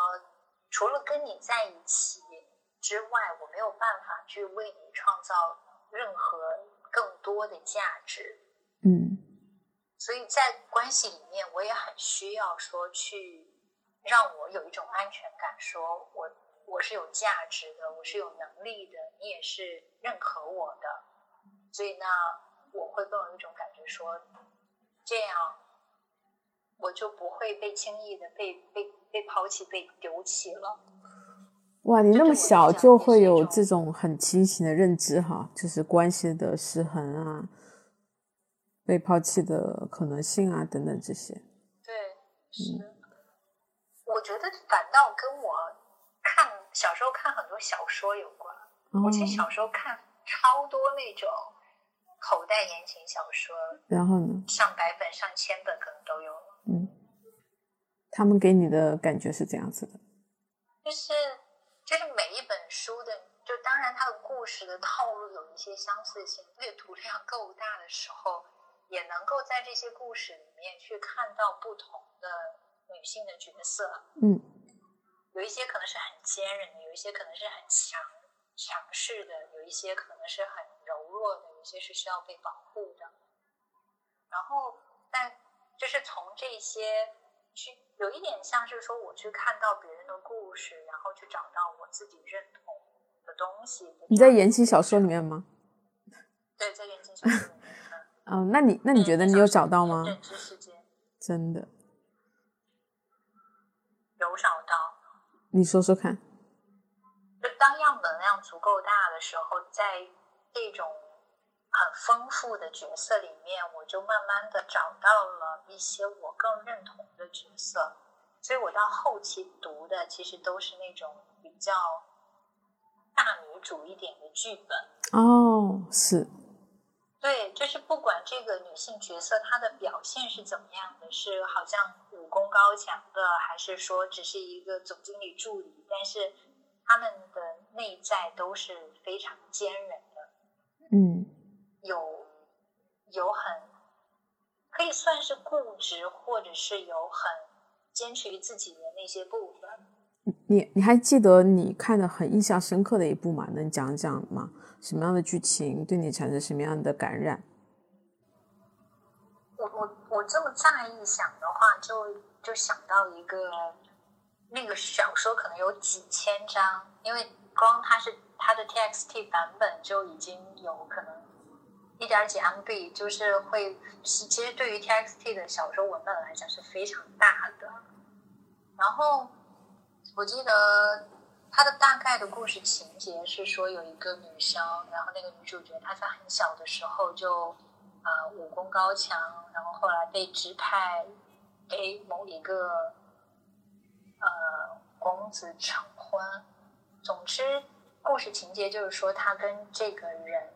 [0.70, 2.22] 除了跟你在一起
[2.82, 5.34] 之外，我没有办法去为你创造
[5.90, 6.40] 任何
[6.92, 8.40] 更多的价值。
[8.86, 9.18] 嗯，
[9.98, 13.43] 所以在关系里面，我也很需要说去
[14.04, 15.82] 让我有一种安全感，说
[16.14, 16.30] 我
[16.66, 20.88] 我是有价值的，我是有能力的，你也是认可我的。
[21.72, 22.06] 所以呢，
[22.74, 24.20] 我会更有一种感觉，说
[25.06, 25.30] 这样
[26.78, 30.80] 我就不会被轻易的被被被抛弃、被丢弃了。
[31.84, 37.50] 哇，你那么小就会有这种很清醒的认知哈，就是关系的失衡啊，
[38.86, 41.34] 被抛弃的可能性啊等等这些。
[41.84, 41.94] 对，
[42.52, 42.93] 是。
[44.14, 45.58] 我觉得反倒跟我
[46.22, 48.56] 看小时候看很多小说有关。
[48.92, 51.28] 哦我，其实小时候看超多那种
[52.20, 53.56] 口袋言情小说，
[53.88, 54.46] 然后呢？
[54.48, 56.62] 上百本、上千本可能都有了。
[56.68, 56.88] 嗯，
[58.12, 60.00] 他们给你的感觉是这样子的。
[60.86, 61.14] 就是
[61.86, 63.12] 就是每一本书的，
[63.44, 68.46] 就当然它的故事的套路有一些相似性，阅读量够大的时候，
[68.90, 72.30] 也能够在这些故事里面去看到不同的
[72.94, 73.84] 女性的角色。
[74.22, 74.40] 嗯
[75.34, 78.00] 有一些可能是很坚韧的，有一些可能是很强
[78.56, 83.02] 强势的，有一些可能是很柔弱的，有些是需要被保护的。
[84.30, 84.78] 然后，
[85.10, 85.34] 但
[85.76, 87.10] 就是从这些
[87.56, 92.76] 去，有一点像是说，我去看到别人的故事，然后去找到我自己认同
[93.26, 93.98] 的东西。
[94.10, 95.46] 你在言情小说里面吗？
[96.60, 97.76] 对，在言情小说里面，
[98.26, 100.04] 嗯 嗯，那你那你觉得你有找到吗？
[100.06, 100.72] 认知世界
[101.20, 101.68] 真的，
[104.24, 104.94] 有找到。
[105.52, 106.18] 你说说看。
[107.42, 110.08] 就当样本量足够大的时候，在
[110.54, 110.88] 这种
[111.70, 117.98] 很丰富的角色里面，我就慢慢的找到了一些我更认同的角色。
[118.42, 121.74] 所以我到后期读的其实都是那种比较
[123.16, 124.78] 大女主一点的剧本。
[125.14, 126.28] 哦，是，
[127.22, 132.03] 对，就是不管这个女性角色她的表现是怎么样的，是好像武
[132.34, 136.34] 功高强的，还是说只是一个总经理助理，但是
[136.84, 137.42] 他们的
[137.78, 138.74] 内在都是
[139.04, 141.26] 非常坚韧的，嗯
[141.84, 142.26] 有
[143.12, 143.62] 有很
[144.72, 147.30] 可以算是固执，或者是有很
[147.94, 149.70] 坚持于自己的那些部分。
[150.48, 153.48] 你你还记得你看的很印象深刻的一部吗？
[153.54, 154.50] 能讲讲吗？
[154.82, 157.44] 什么样的剧情对你产生什么样的感染？
[159.64, 163.74] 我我我这么乍一想的话，就就想到一个
[164.50, 171.16] 那个小说可能有几千章，因为光它是它的 TXT 版本就已经有可能
[171.98, 177.72] 一点几 MB，就是会是其实对于 TXT 的小说文本来讲是非常大的。
[178.78, 179.32] 然后
[180.18, 181.08] 我记得
[181.50, 184.62] 它的大概的故事情节是说有一个女生，
[184.92, 187.56] 然后那个女主角她在很小的时候就
[188.04, 189.18] 呃武功高强，
[189.54, 191.06] 然后后来被指派
[191.70, 192.94] 给某一个
[194.20, 196.22] 呃公子成婚。
[197.02, 197.64] 总之，
[198.02, 200.54] 故事情节就是说，他跟这个人，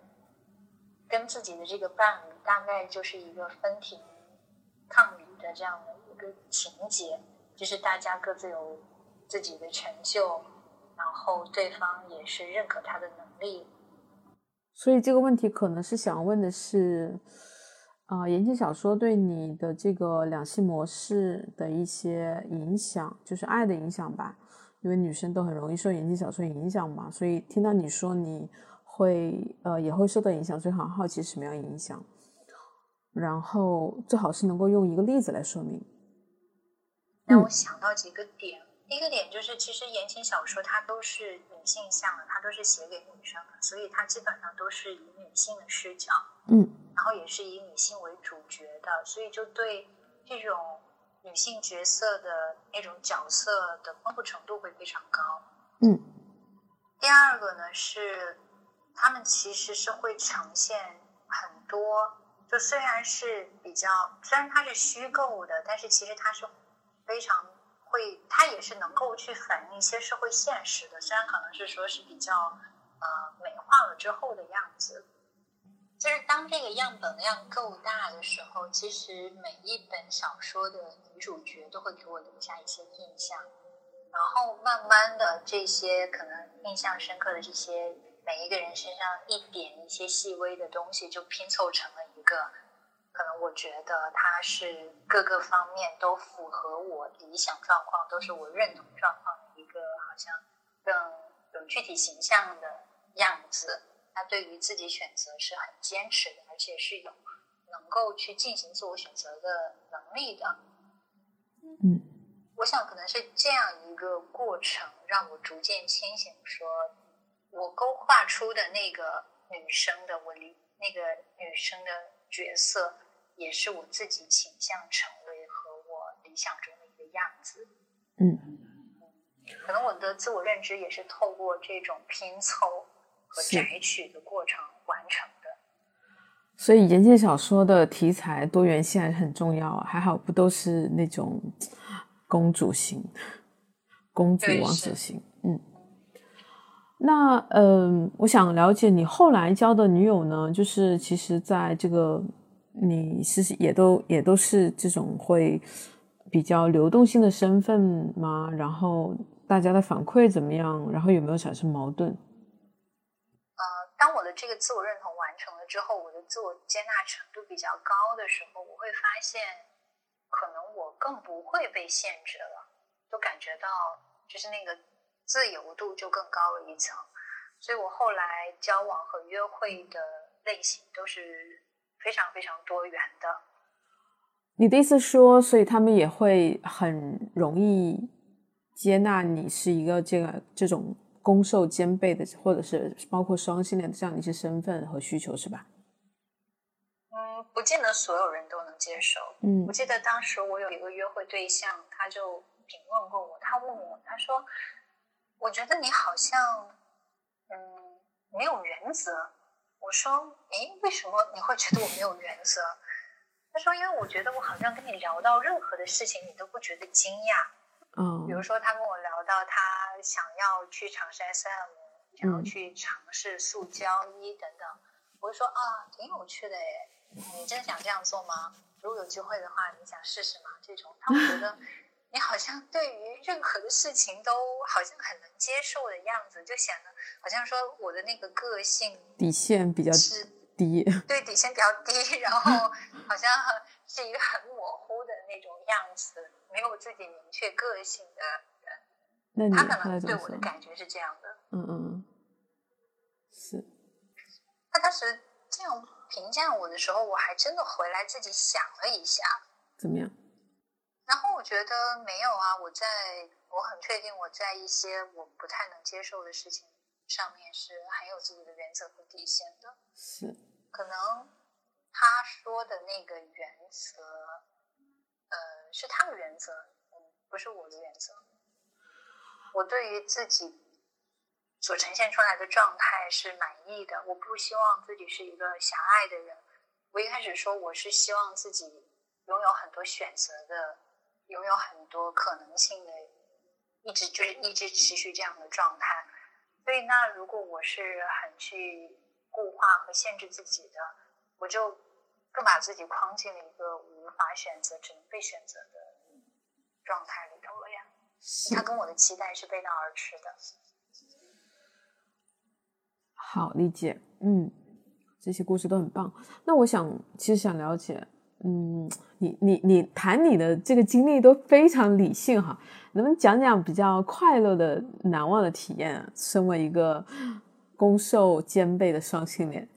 [1.10, 4.02] 跟自己的这个伴侣，大概就是一个分庭
[4.90, 7.20] 抗礼的这样的一个情节，
[7.56, 8.80] 就是大家各自有
[9.28, 10.42] 自己的成就，
[10.96, 13.68] 然后对方也是认可他的能力。
[14.78, 17.20] 所以这个问题可能是想问的是，
[18.06, 24.38] 啊、言情小说对你的这个两性模式的一些影响，就是爱的影响吧。
[24.82, 28.48] 因为女生都很容易受言情小说影响嘛，所以听到你说你
[28.84, 32.02] 会呃也会受到影响，所以很好奇什么样影响。
[33.14, 35.84] 然后最好是能够用一个例子来说明。
[37.26, 38.62] 让我想到几个点。
[38.88, 46.14] 第一个点就是，其实言情小说它都是女性向的，它都是写给女生的，所以它基本上都是以女性的视角，
[46.48, 46.66] 嗯
[46.96, 49.90] 然后也是以女性为主角的，所以就对
[50.26, 50.80] 这种
[51.22, 55.22] 女性角色的那种角色的丰富程度会非常高。
[55.82, 56.00] 嗯
[57.00, 58.40] 第二个呢是，
[58.96, 60.80] 他们其实是会呈现
[61.28, 62.18] 很多，
[62.50, 63.90] 就虽然是比较，
[64.24, 66.48] 虽然它是虚构的，但是其实它是
[67.06, 67.47] 非常
[67.98, 73.08] 会，它也是能够去反映一些社会现实的，虽然可能是说是比较呃
[73.44, 75.04] 美化了之后的样子。
[76.00, 80.78] 就是当这个样本量够大的时候，其实每一本小说的
[81.12, 83.36] 女主角都会给我留下一些印象。
[84.12, 92.52] 然后慢慢的，这些可能印象深刻的这些每一个人身上一点一些细微的东西，就拼凑成了一个，
[93.18, 100.32] 可能我觉得他是各个方面都符合我理想状况，都是我认同状况的一个，好像
[100.84, 100.96] 更
[101.60, 102.68] 有具体形象的
[103.16, 103.82] 样子。
[104.14, 107.12] 他对于自己选择是很坚持的，而且是有
[107.72, 110.46] 能够去进行自我选择的能力的。
[111.64, 112.00] 嗯，
[112.58, 116.68] 我想可能是这样一个过程，让我逐渐清醒，说
[117.50, 121.02] 我勾画出的那个女生的我理那个
[121.40, 121.92] 女生的
[122.30, 122.96] 角色，
[123.38, 127.68] 也是我自己倾向成为和我理想中的一个样子。
[128.18, 128.38] 嗯，
[129.66, 132.86] 可能我的自我认知也是透过这种拼凑。
[133.30, 135.50] 和摘取的过程完成的，
[136.56, 139.78] 所以言情小说的题材多元性还是很重要。
[139.82, 141.40] 还好不都是那种
[142.26, 143.04] 公主型、
[144.14, 145.22] 公主王子型。
[145.44, 145.60] 嗯，
[147.00, 150.50] 那嗯，我想了解你后来交的女友呢？
[150.50, 152.24] 就是其实在这个
[152.82, 155.62] 你是也都也都是这种会
[156.32, 157.80] 比较流动性的身份
[158.16, 158.50] 吗？
[158.52, 159.16] 然后
[159.48, 160.90] 大家的反馈怎么样？
[160.92, 162.16] 然后有没有产生矛盾？
[163.98, 169.42] 当我的这个自我认同完成了之后，我的自我接纳程度比较高的时候，我会发现，
[170.30, 172.70] 可能我更不会被限制了，
[173.12, 173.68] 就感觉到
[174.30, 174.78] 就是那个
[175.26, 176.96] 自由度就更高了一层。
[177.60, 180.00] 所以我后来交往和约会的
[180.46, 181.60] 类型都是
[182.04, 183.28] 非常非常多元的。
[184.56, 188.10] 你的意思说，所以他们也会很容易
[188.76, 190.96] 接纳你是一个这个这种。
[191.28, 195.68] 攻受兼备的，或者是包括双性恋的这样的一些身份和需求，是吧？
[197.12, 199.20] 嗯，不见得所有人都能接受。
[199.42, 204.42] 嗯，我记得当时我有一个约会对象，他就评论过我，他问我，他说
[205.38, 206.40] ：“我觉得你好像，
[207.50, 207.60] 嗯，
[208.32, 209.12] 没有原则。”
[209.80, 212.62] 我说：“诶，为什么你会觉得我没有原则？”
[213.54, 217.48] 他说：“因为我觉得我好像跟你聊到任何的事情，你都不觉得惊讶。”
[217.98, 219.62] 嗯，比如说他跟我聊到他
[220.04, 224.68] 想要去尝试 SM，想要去尝试塑胶衣等等，
[225.20, 226.90] 我就说啊，挺有趣的诶，
[227.36, 228.54] 你真的想这样做吗？
[228.82, 230.52] 如果有机会的话，你想试试吗？
[230.62, 231.58] 这种他会觉得
[232.12, 234.32] 你好像对于任何的事情都
[234.66, 236.90] 好像很能接受的样子，就显得
[237.22, 239.92] 好像说我的那个个性底线比较
[240.58, 242.40] 低，对底线比较低， 然后
[243.08, 243.30] 好像
[243.88, 246.32] 是一个很模糊的那种样子。
[246.50, 248.24] 没有自己明确个性的
[249.36, 251.38] 人，他可能对我的感觉是这样的。
[251.52, 252.06] 嗯嗯嗯，
[253.32, 253.64] 是。
[254.72, 259.24] 他当时这样评价我的时候，我还真的回来自己想了一下，
[259.78, 260.10] 怎么样？
[261.48, 262.86] 觉得没有啊，我在
[263.48, 266.68] 我很确定我在一些我不太能接受的事情
[267.08, 269.78] 上面是很有自己的原则和底线的。
[269.96, 270.26] 是。
[270.72, 271.30] 可能
[271.94, 274.04] 他说的那个原则。
[275.30, 276.54] 呃，是他的原则，
[276.92, 276.98] 嗯，
[277.30, 278.14] 不是我的原则。
[279.54, 280.58] 我对于自己
[281.60, 284.02] 所呈现出来的状态是满意的。
[284.06, 286.38] 我不希望自己是一个狭隘的人。
[286.92, 288.90] 我一开始说我是希望自己
[289.26, 290.78] 拥有很多选择的，
[291.28, 292.92] 拥有很多可能性的，
[293.84, 296.06] 一直就是一直持续这样的状态。
[296.64, 297.82] 所以，那如果我是
[298.22, 298.98] 很去
[299.32, 300.80] 固化和限制自己的，
[301.40, 301.78] 我就。
[302.30, 305.80] 更把自己框进了一个无法选择、只能被选择的
[306.86, 307.82] 状态里头了呀。
[308.56, 310.36] 他跟我的期待是背道而驰的。
[313.16, 314.52] 好理解，嗯，
[315.20, 316.14] 这些故事都很棒。
[316.46, 318.08] 那我想，其实想了解，
[318.46, 318.88] 嗯，
[319.20, 322.58] 你你你谈你的这个经历都非常理性哈，
[322.94, 326.06] 能不能讲讲比较快乐的、难忘的体验？
[326.16, 327.06] 身为一个
[327.76, 329.68] 攻受兼备的双性恋。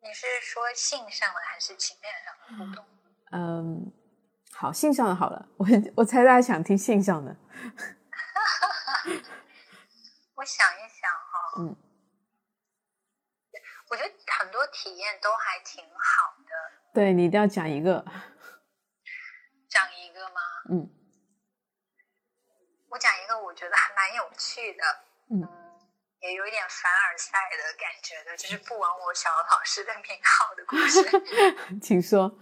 [0.00, 2.84] 你是说性上的还是情面上的互动？
[3.32, 3.92] 嗯，
[4.52, 5.48] 好，性上的好了。
[5.56, 5.66] 我
[5.96, 7.36] 我猜大家想听性上的。
[10.36, 11.74] 我想一想哈，嗯，
[13.90, 16.35] 我觉得很多体验都还挺好的。
[16.96, 18.02] 对你一定要讲一个。
[19.68, 20.40] 讲一个吗？
[20.70, 20.88] 嗯，
[22.88, 24.82] 我讲一个，我觉得还蛮有趣的。
[25.28, 25.44] 嗯。
[26.20, 31.04] 也有一点凡尔赛的感觉的，就是不枉我小老师的名号的故事。
[31.84, 32.32] 请说。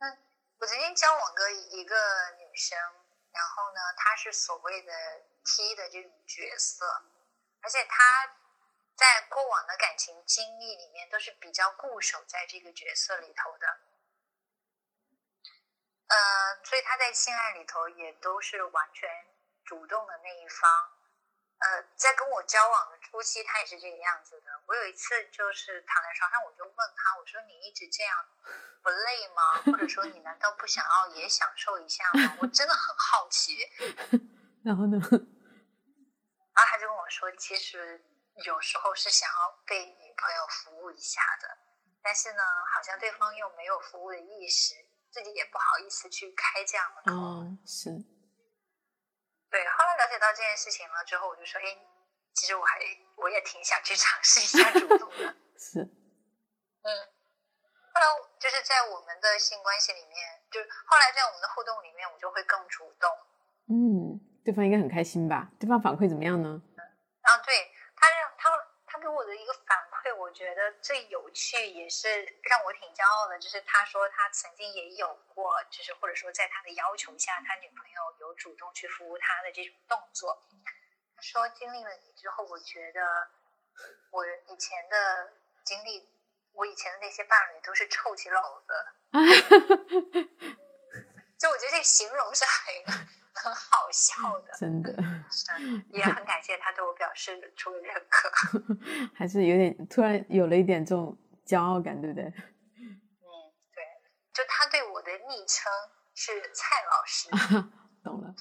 [0.00, 0.10] 那
[0.58, 1.94] 我曾经交往过一个
[2.40, 4.92] 女生，然后呢，她是所谓的
[5.44, 6.84] T 的这种角色，
[7.62, 8.02] 而且她
[9.00, 13.66] 在过往的感情经历里面都是比较固守在这个角色里头的。
[16.06, 19.08] 呃，所以他在性爱里头也都是完全
[19.64, 20.92] 主动的那一方。
[21.60, 24.50] 呃，在跟我交往的初期，他也是这个样子的。
[24.66, 28.28] 我有一次就是躺在床上，我就问他，我说：“你一直这样
[28.82, 29.62] 不累吗？
[29.64, 33.56] 或者说你难道不想要也享受一下吗？”我真的很好奇。
[34.62, 34.98] 然后呢？
[35.00, 38.04] 然后他就跟我说，其实
[38.44, 41.58] 有时候是想要被女朋友服务一下的，
[42.02, 42.42] 但是呢，
[42.74, 44.74] 好像对方又没有服务的意识，
[45.10, 47.18] 自己也不好意思去开这样的口。
[47.18, 47.90] 哦，是。
[49.50, 51.76] 对，后来了解到这件事情了之后，我就说，哎，
[52.34, 52.78] 其实我还
[53.16, 55.34] 我也挺想去尝试一下主动的。
[55.58, 55.80] 是。
[55.82, 56.88] 嗯。
[57.92, 58.06] 后来
[58.38, 63.10] 就是在我们的性关系里面，就后来在我们的互动里面，我就会更主动。
[63.68, 64.20] 嗯。
[64.42, 65.50] 对方应该很开心吧？
[65.60, 66.48] 对方反馈怎么样呢？
[66.48, 66.80] 嗯
[67.20, 67.69] 啊，对
[69.12, 80.42] 我的一个反馈，我觉得最有趣也是让我挺骄傲的，就是他说他曾经也有过，就是或者说在他的要求下，他女朋友有主动去服务他的这种动作。
[81.16, 83.28] 他说经历了你之后，我觉得
[84.10, 85.32] 我以前的
[85.64, 86.08] 经历，
[86.52, 88.86] 我以前的那些伴侣都是臭起篓子。
[91.38, 92.74] 就我觉得这个形容是很。
[93.42, 94.92] 很好笑的，真的，
[95.90, 98.30] 也很感谢他对我表示出了认可，
[99.16, 101.16] 还是有点突然有了一点这种
[101.46, 102.24] 骄傲感，对不对？
[102.24, 103.00] 嗯，
[103.72, 103.82] 对，
[104.34, 105.72] 就他对我的昵称
[106.14, 107.30] 是蔡老师，
[108.04, 108.34] 懂了。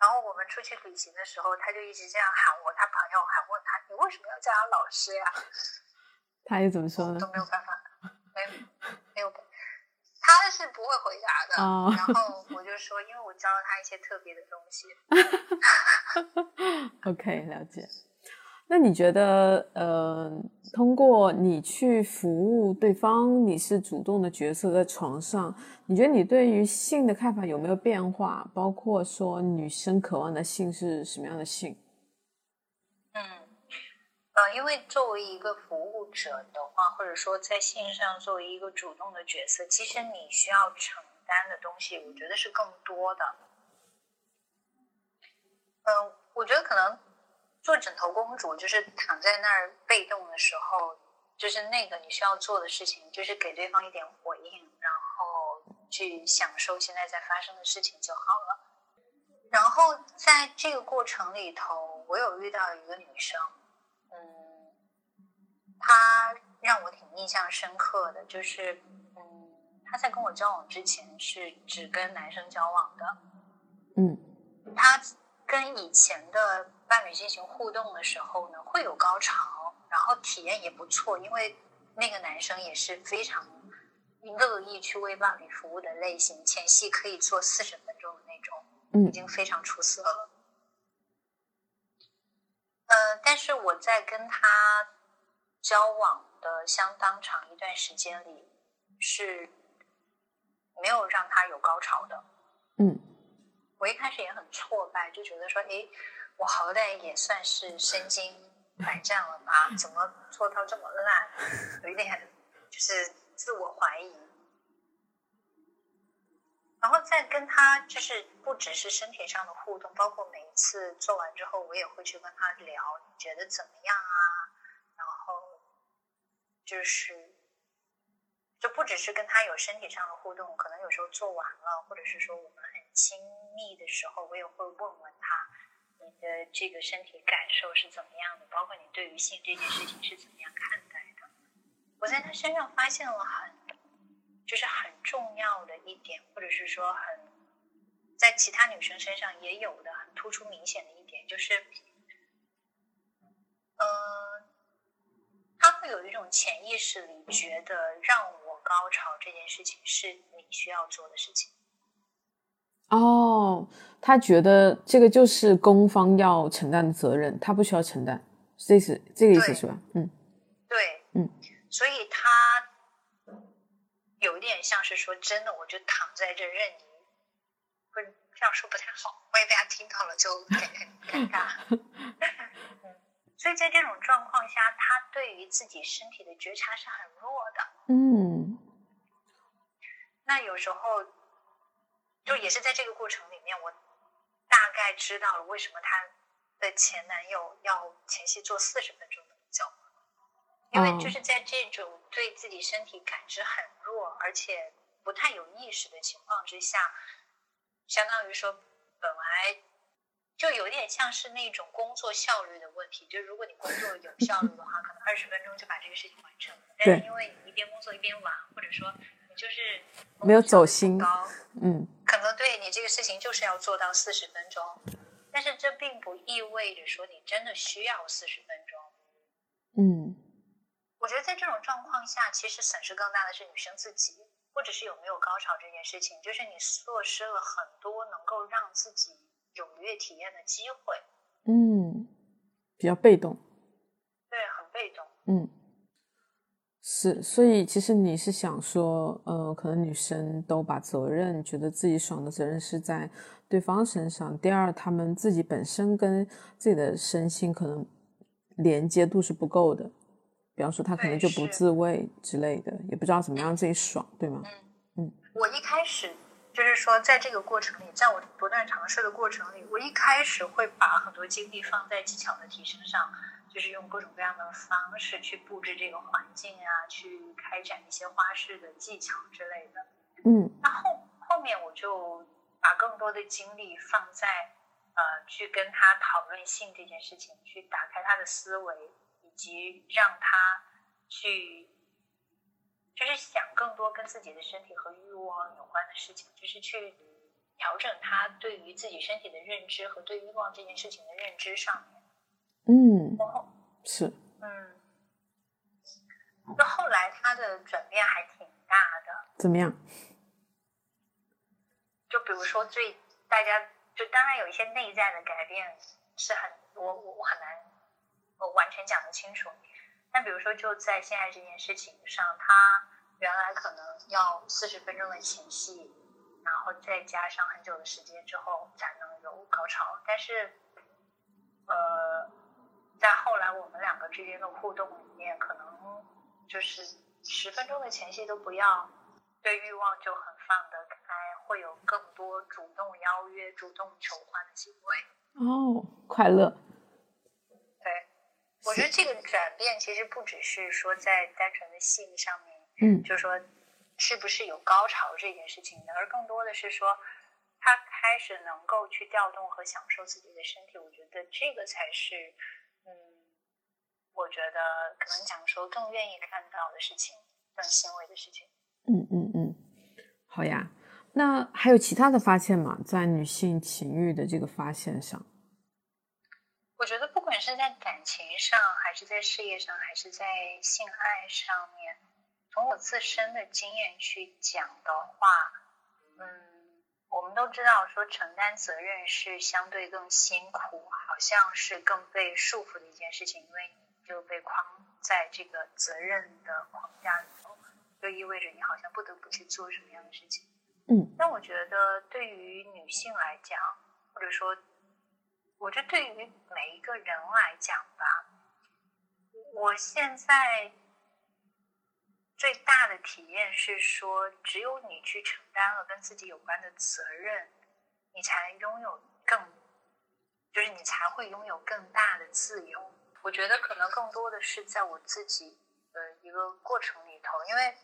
[0.00, 5.24] 然后我们出去旅行的时候，他就一直这样喊我，他朋友还问他：“你为什么要叫他老师呀？”
[6.46, 7.18] 他又怎么说呢？
[7.18, 7.76] 都没有办法，
[8.32, 8.50] 没有，
[9.16, 9.47] 没有。
[10.28, 12.12] 他是不会回答的，然后
[12.50, 14.86] 我就说，因为我教了他一些特别的东西。
[17.08, 17.88] OK，了解。
[18.70, 20.30] 那你觉得，呃，
[20.74, 25.54] 通过你去服务对方，你是主动的角色在床上，
[25.86, 28.46] 你觉得你对于性的看法有没有变化？
[28.52, 31.74] 包括说女生渴望的性是什么样的性？
[34.38, 43.24] 呃，因为作为一个服务者的话，或者说在线上作为一个主动的角色，其实你需要承担的东西，我觉得是更多的。
[45.82, 46.96] 嗯，我觉得可能
[47.62, 50.96] 做枕头公主，就是躺在那儿被动的时候，
[51.36, 59.50] 就是那个你需要做的事情，就是给对方一点回应，然后去享受现在在发生的事情就好了。
[59.50, 63.40] 然后在这个过程里头，我有遇到一个女生。
[65.80, 68.74] 他让我挺印象深刻的，就是，
[69.16, 69.22] 嗯，
[69.86, 73.16] 他在跟我交往之前是只跟男生交往的，
[73.96, 74.18] 嗯，
[74.74, 75.00] 他
[75.46, 81.56] 跟以前的伴侣进行互动的时候呢，会有高潮，然后体验也不错，因为
[81.94, 83.46] 那个男生也是非常
[84.38, 88.64] 乐意去为伴侣服务的类型，前戏可以做四十分钟的那种，
[88.94, 90.30] 嗯，已经非常出色了，
[92.86, 94.48] 呃，但是我在跟他。
[95.60, 98.50] 交往的相当长一段时间里，
[99.00, 99.48] 是
[100.80, 102.24] 没有让他有高潮的。
[102.78, 102.98] 嗯，
[103.78, 105.90] 我一开始也很挫败，就觉得说，诶，
[106.36, 108.32] 我好歹也算是身经
[108.78, 111.30] 百战了吧， 怎么做到这么烂？
[111.82, 112.32] 有一点
[112.70, 114.16] 就是自我怀疑。
[116.80, 124.37] 然后再跟他，就是不只是身体上的互动，包括每一次做完之后，我也会去跟他聊，你觉得怎么样啊？
[126.68, 127.34] 就是，
[128.60, 133.18] 就不只是跟他有身体上的互动，可能有时候做完了，或者是说我们很亲
[133.56, 135.48] 密的时候，我也会问问他，
[135.98, 141.30] 你的这个身体感受是怎么样的，包括你对于性这件事情是怎么样看待的。
[142.00, 143.50] 我在他身上发现了很，
[144.46, 147.18] 就是很重要的一点，或者是说很，
[148.18, 151.64] 在其他女生身上也有的很突出明显的一点，就是，
[153.78, 154.37] 嗯。
[155.58, 161.50] 他会有一种潜意识里觉得让我高潮这件事情是你需要做的事情。
[162.90, 163.68] 哦，
[164.00, 168.24] 他觉得这个就是攻方要承担的责任，他不需要承担，
[168.56, 169.76] 这意思这个意思是吧？
[169.94, 170.08] 嗯，
[170.68, 171.28] 对，嗯，
[171.68, 172.30] 所以他
[174.20, 176.84] 有一点像是说，真的，我就躺在这任你，
[177.92, 180.30] 不是这样说不太好，万一被他听到了就
[181.12, 181.50] 很尴尬。
[183.38, 187.62] 所以在这种状况下，他对于自己身体的觉察是很弱的。
[187.86, 188.58] 嗯，
[190.24, 191.04] 那有时候
[192.24, 193.70] 就也是在这个过程里面，我
[194.48, 196.04] 大概知道了为什么他
[196.58, 199.64] 的前男友要前戏做四十分钟那么久，
[200.72, 204.72] 因为就是在这种对自己身体感知很弱，而且
[205.04, 206.92] 不太有意识的情况之下，
[207.86, 208.52] 相当于说
[208.98, 209.62] 本来。
[210.38, 216.62] 就有点像是那种工作效率的问题，就是如果你工作有效率的话，可能二十分钟就把这个事情完成了。
[216.78, 218.88] 但是因为你一边工作一边玩，或者说
[219.28, 219.82] 你就是
[220.22, 221.28] 没有走心，高，
[221.60, 224.62] 嗯，可能对你你这个事情就是要做到四十分钟，
[225.32, 228.78] 但是这并不意味着说你真的需要四十分钟。
[229.78, 230.14] 嗯，
[230.98, 234.12] 我觉得在这种状况下，其实损失更大的是女生自己，
[234.52, 239.12] 或者是有没有高潮这件事情，就是你错失了很多能够让自己
[239.58, 240.94] 踊跃体验的机会。
[241.52, 242.06] 嗯，
[242.76, 243.36] 比较被动。
[244.30, 245.04] 对，很被动。
[245.26, 245.48] 嗯，
[246.82, 253.10] 是，所以其实你是想说，呃，可能女生都把责任觉得自己爽的责任是在
[253.48, 254.38] 对方身上。
[254.38, 256.26] 第二，他们自己本身跟
[256.58, 257.86] 自己的身心可能
[258.56, 259.90] 连接度是不够的，
[260.54, 264.42] 比方说他可能就不自慰之类的，也不知道怎么样自己爽，对吗？
[264.44, 265.12] 嗯嗯。
[265.34, 266.10] 我一开始
[266.58, 273.14] 就是说，在这个过程里，在我不断尝试的过程里，我一开始会把很多精力放在技巧的提升上。
[273.48, 279.86] 就是用各种各样的方式去布置这个环境啊，去开展一些花式的技巧之类的。
[280.24, 282.26] 嗯，那后后面我就
[282.60, 284.28] 把更多的精力放在
[284.94, 288.76] 呃，去跟他讨论性这件事情，去打开他的思维，
[289.22, 290.62] 以及让他
[291.08, 291.67] 去
[292.98, 296.96] 就是想更多跟自己的身体和欲望有关的事情，就是去
[297.56, 302.02] 调整他对于自己身体的认知和对欲望这件事情的认知上面。
[302.66, 303.16] 嗯，
[303.84, 304.80] 是，嗯，
[306.58, 308.76] 就后来他的转变还挺大
[309.06, 309.28] 的。
[309.38, 309.72] 怎么样？
[312.10, 312.96] 就比如说，最
[313.28, 313.60] 大家
[313.94, 315.78] 就当然有一些内在的改变
[316.16, 317.48] 是很我我我很难
[318.40, 319.48] 我完全讲得清楚。
[320.12, 322.88] 那比如说，就在性爱这件事情上，他
[323.18, 325.94] 原来可能要四十分钟的前戏，
[326.44, 330.52] 然后再加上很久的时间之后才能有高潮，但是
[331.66, 332.30] 呃。
[333.00, 336.04] 在后来我们两个之间的互动里面，可能
[336.48, 336.82] 就是
[337.22, 338.90] 十分钟的前戏都不要，
[339.40, 341.14] 对欲望就很放得开，
[341.46, 344.96] 会有更多主动邀约、主动求欢的行为。
[345.46, 346.52] 哦，快乐。
[348.68, 353.40] 对，我觉得这个转变其实不只是说在单纯的性上面，嗯，就是说
[353.96, 356.96] 是不是有高潮这件事情的，而更多的是说
[357.60, 360.78] 他开始能够去调动和享受自己的身体。
[360.78, 362.14] 我觉得这个才是。
[362.88, 362.90] 嗯，
[364.14, 367.14] 我觉得可能讲说更愿意看到的事情，
[367.54, 368.46] 更欣慰的事情。
[368.86, 369.54] 嗯嗯嗯，
[370.26, 370.70] 好呀。
[371.12, 372.78] 那还有其他的发现吗？
[372.86, 375.26] 在女性情欲的这个发现上，
[376.78, 380.24] 我觉得不管是在感情上，还是在事业上，还是在
[380.62, 381.98] 性爱上面，
[382.52, 385.26] 从我自身的经验去讲的话，
[386.18, 386.56] 嗯。
[387.10, 394.54] 我们都知道，说承担责任是相对更辛苦，好像是更被束缚的一件事情，因为你就被框
[395.00, 397.56] 在这个责任的框架里头，
[398.02, 400.46] 就意味着你好像不得不去做什么样的事情。
[400.88, 401.08] 嗯。
[401.16, 403.58] 但我觉得对于女性来讲，
[404.12, 404.54] 或者说，
[405.58, 408.26] 我觉得对于每一个人来讲吧，
[409.54, 410.72] 我现在。
[412.36, 417.48] 最大的体验是说，只有你去承担了跟自己有关的责任，
[418.14, 419.36] 你才拥有更，
[420.52, 422.94] 就是你才会拥有更大的自由。
[423.22, 425.58] 我觉得可能更多的是在我自己
[425.92, 427.76] 的一个过程里头，因为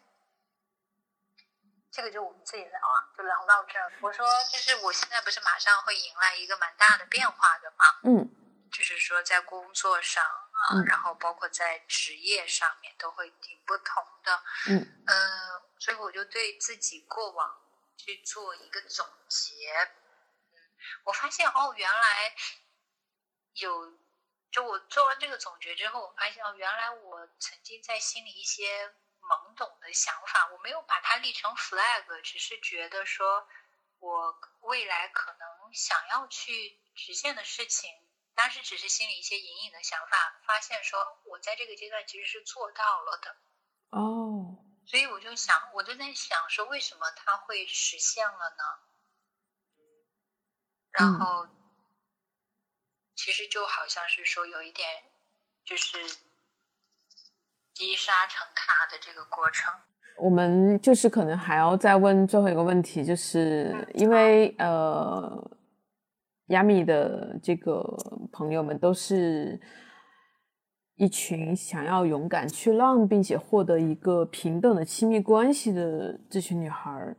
[1.95, 3.93] 这个就我们自己聊啊，就聊到这儿。
[4.01, 7.85] 我说，就是我现在不是马上会迎来一个蛮大的变化的吗？
[8.03, 8.29] 嗯，
[8.73, 10.25] 就是说在工作上。
[10.55, 17.61] 啊，然后包括在职业上面都会挺不同的，嗯，呃，所以我就对自己过往
[17.99, 19.53] 去做一个总结，
[20.53, 20.57] 嗯，
[21.05, 22.35] 我发现哦，原来
[23.55, 23.93] 有，
[24.51, 28.95] 就我做完这个总结之后，我发现哦，原来我曾经在心里一些
[29.29, 33.47] 懵懂的想法，我没有把它立成 flag，只是觉得说
[33.99, 37.91] 我未来可能想要去实现的事情。
[38.35, 43.37] 当时只是心里一些隐隐的想法，发现说我在这个阶段其实是做到了的，
[43.91, 48.65] 哦，所以我就想，我就在想说，为什么它会实现了呢？
[50.91, 51.49] 然后，
[53.15, 55.05] 其实就好像是说有一点，
[55.65, 56.05] 就是
[57.75, 59.73] 积沙成塔的这个过程。
[60.19, 65.51] 我们就是可能还要再问最后一个问题，就是因为呃。
[66.49, 67.83] 亚米的这个
[68.31, 69.59] 朋友们都是
[70.97, 77.17] 一群想要勇敢去浪，并且获得一个平等的亲密关系的这群女孩儿。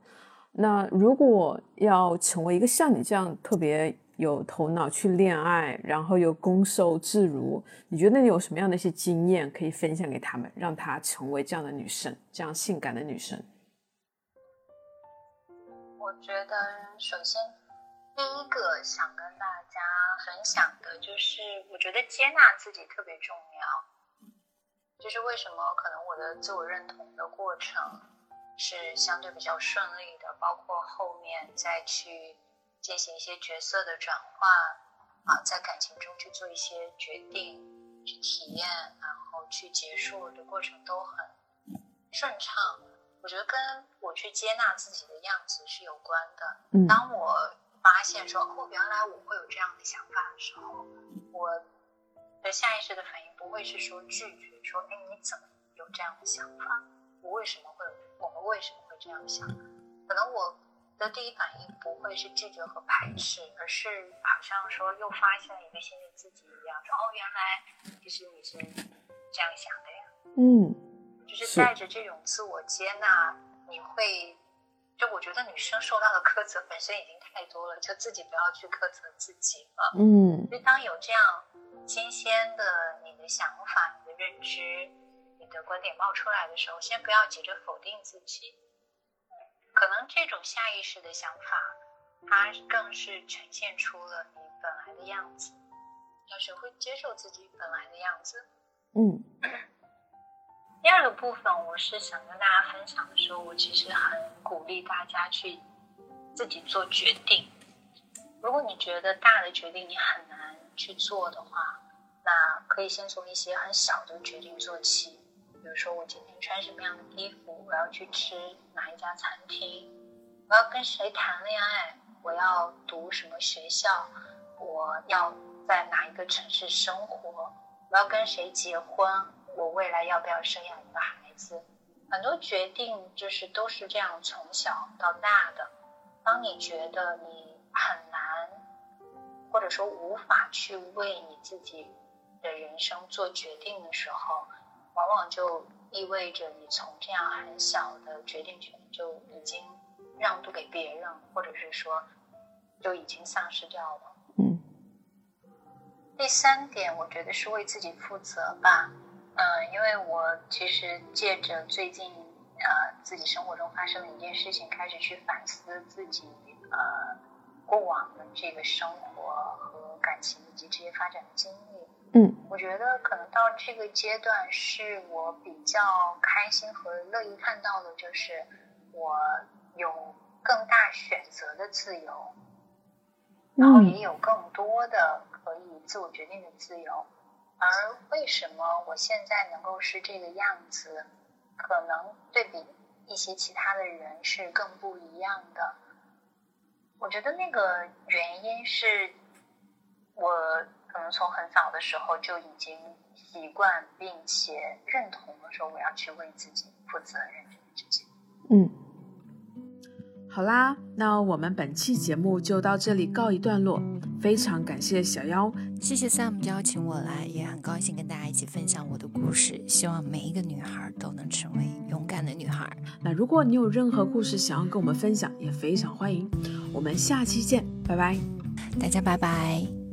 [0.52, 13.44] 那如果要成为一个像你这样特别有头脑去恋爱，然后又攻受自如，你觉得你有什么样的一些经验可以分享给他们，让她成为这样的女生，这样性感的女生？
[16.00, 16.56] 我我觉得
[16.98, 17.42] 首先
[18.16, 19.82] 第一个想跟大家
[20.24, 23.66] 分享的就是，我觉得接纳自己特别重要。
[24.98, 27.82] 就是为什么可能我的自我认同的过程
[28.58, 32.36] 是相对比较顺利的，包括后面再去
[32.86, 34.48] 进行一些角色的转换
[35.26, 38.68] 啊，在感情中去做一些决定、去体验，
[39.02, 41.18] 然后去结束的过程都很
[42.14, 42.54] 顺畅。
[43.24, 43.58] 我觉得跟
[44.02, 46.58] 我去接纳自己的样子是有关的。
[46.74, 50.86] 嗯，当我发现说哦，原来我会有这样的想法的时候，
[51.34, 51.50] 我
[52.44, 56.84] 的下意识的反应不会是说拒绝，说哎你怎么有这样的想法？
[57.24, 57.84] 我为什么会？
[58.20, 59.48] 我们为什么会这样想？
[60.08, 60.56] 可能我
[60.98, 67.64] 的第一反应不会是拒绝和排斥，而是好像说又发现一个新的自己一样，说哦原来
[68.02, 68.58] 其实你是
[69.32, 70.04] 这样想的呀。
[70.38, 70.76] 嗯。
[71.28, 73.36] 就是带着这种自我接纳，
[73.68, 74.38] 你会，
[74.96, 80.00] 就我觉得女生受到的苛责本身已经太多了，就自己不要去苛责自己了。
[80.00, 81.44] 嗯，就当有这样
[81.88, 84.62] 新鲜的你的想法、你的认知、
[85.40, 88.54] 你的观点冒出来的时候，先不要急着否定自己。
[89.76, 91.76] 可能这种下意识的想法，
[92.30, 95.52] 它更是呈现出了你本来的样子。
[96.32, 98.48] 要学会接受自己本来的样子。
[98.96, 99.22] 嗯。
[100.82, 105.60] 第二个部分，我是想跟大家分享的时候，我其实很鼓励大家去
[106.36, 107.52] 自己做决定。
[108.42, 111.82] 如果你觉得大的决定你很难去做的话，
[112.24, 115.20] 那可以先从一些很小的决定做起。
[115.66, 118.36] 比如说，我今天穿什么样的衣服，我要去吃
[118.76, 119.92] 哪一家餐厅，
[120.48, 123.90] 我要跟谁谈恋爱，我要读什么学校，
[124.60, 125.34] 我要
[125.68, 127.52] 在哪一个城市生活，
[127.90, 129.12] 我要跟谁结婚。
[129.58, 131.60] 我未来要不要生养一个孩子？
[132.12, 135.68] 很多决定就是都是这样从小到大的。
[136.24, 138.50] 当你觉得你很难，
[139.52, 141.88] 或者说无法去为你自己
[142.44, 144.46] 的人生做决定的时候，
[144.96, 149.62] 往往就意味着你从这样很小的决定权就已经
[150.18, 152.02] 让渡给别人，或者是说
[152.82, 154.02] 就已经丧失掉了。
[154.38, 154.60] 嗯。
[156.18, 158.90] 第三点，我觉得是为自己负责吧。
[159.36, 166.24] 嗯，因为我其实借着最近呃自己生活中发生的一件事情，开始去反思自己
[166.72, 167.18] 呃
[167.66, 171.85] 过往的这个生活和感情以及职业发展的经历。
[172.18, 175.82] 嗯，我觉得可能到这个阶段是我比较
[176.22, 178.46] 开心和乐意看到的，就是
[178.94, 179.20] 我
[179.76, 182.34] 有更大选择的自由，
[183.56, 187.06] 然后也有更多的可以自我决定的自由。
[187.58, 187.68] 而
[188.12, 191.06] 为什么我现在能够是这个样子？
[191.58, 192.66] 可能对比
[193.08, 195.76] 一些其他的人是更不一样的。
[197.00, 199.14] 我觉得那个原因是
[200.14, 202.74] 我可能从很早的时候就已经
[203.14, 203.70] 习惯
[204.00, 204.54] 并且
[204.86, 208.08] 认同了，说我要去为自己负责任这件事情。
[208.50, 208.70] 嗯，
[210.32, 213.82] 好啦，那我们本期节目就到这里告一段落。
[214.22, 215.52] 非常感谢小妖，
[215.82, 219.62] 谢谢 Sam 邀请我来，也很高兴跟大家一起分享我的故事。
[219.68, 222.66] 希望每一个女孩都能成为勇敢的女孩。
[223.04, 226.32] 那如果你有任何故事想要跟我们分享，也非常欢迎。
[226.74, 228.18] 我们下期见，拜拜，
[228.80, 229.85] 大家拜拜。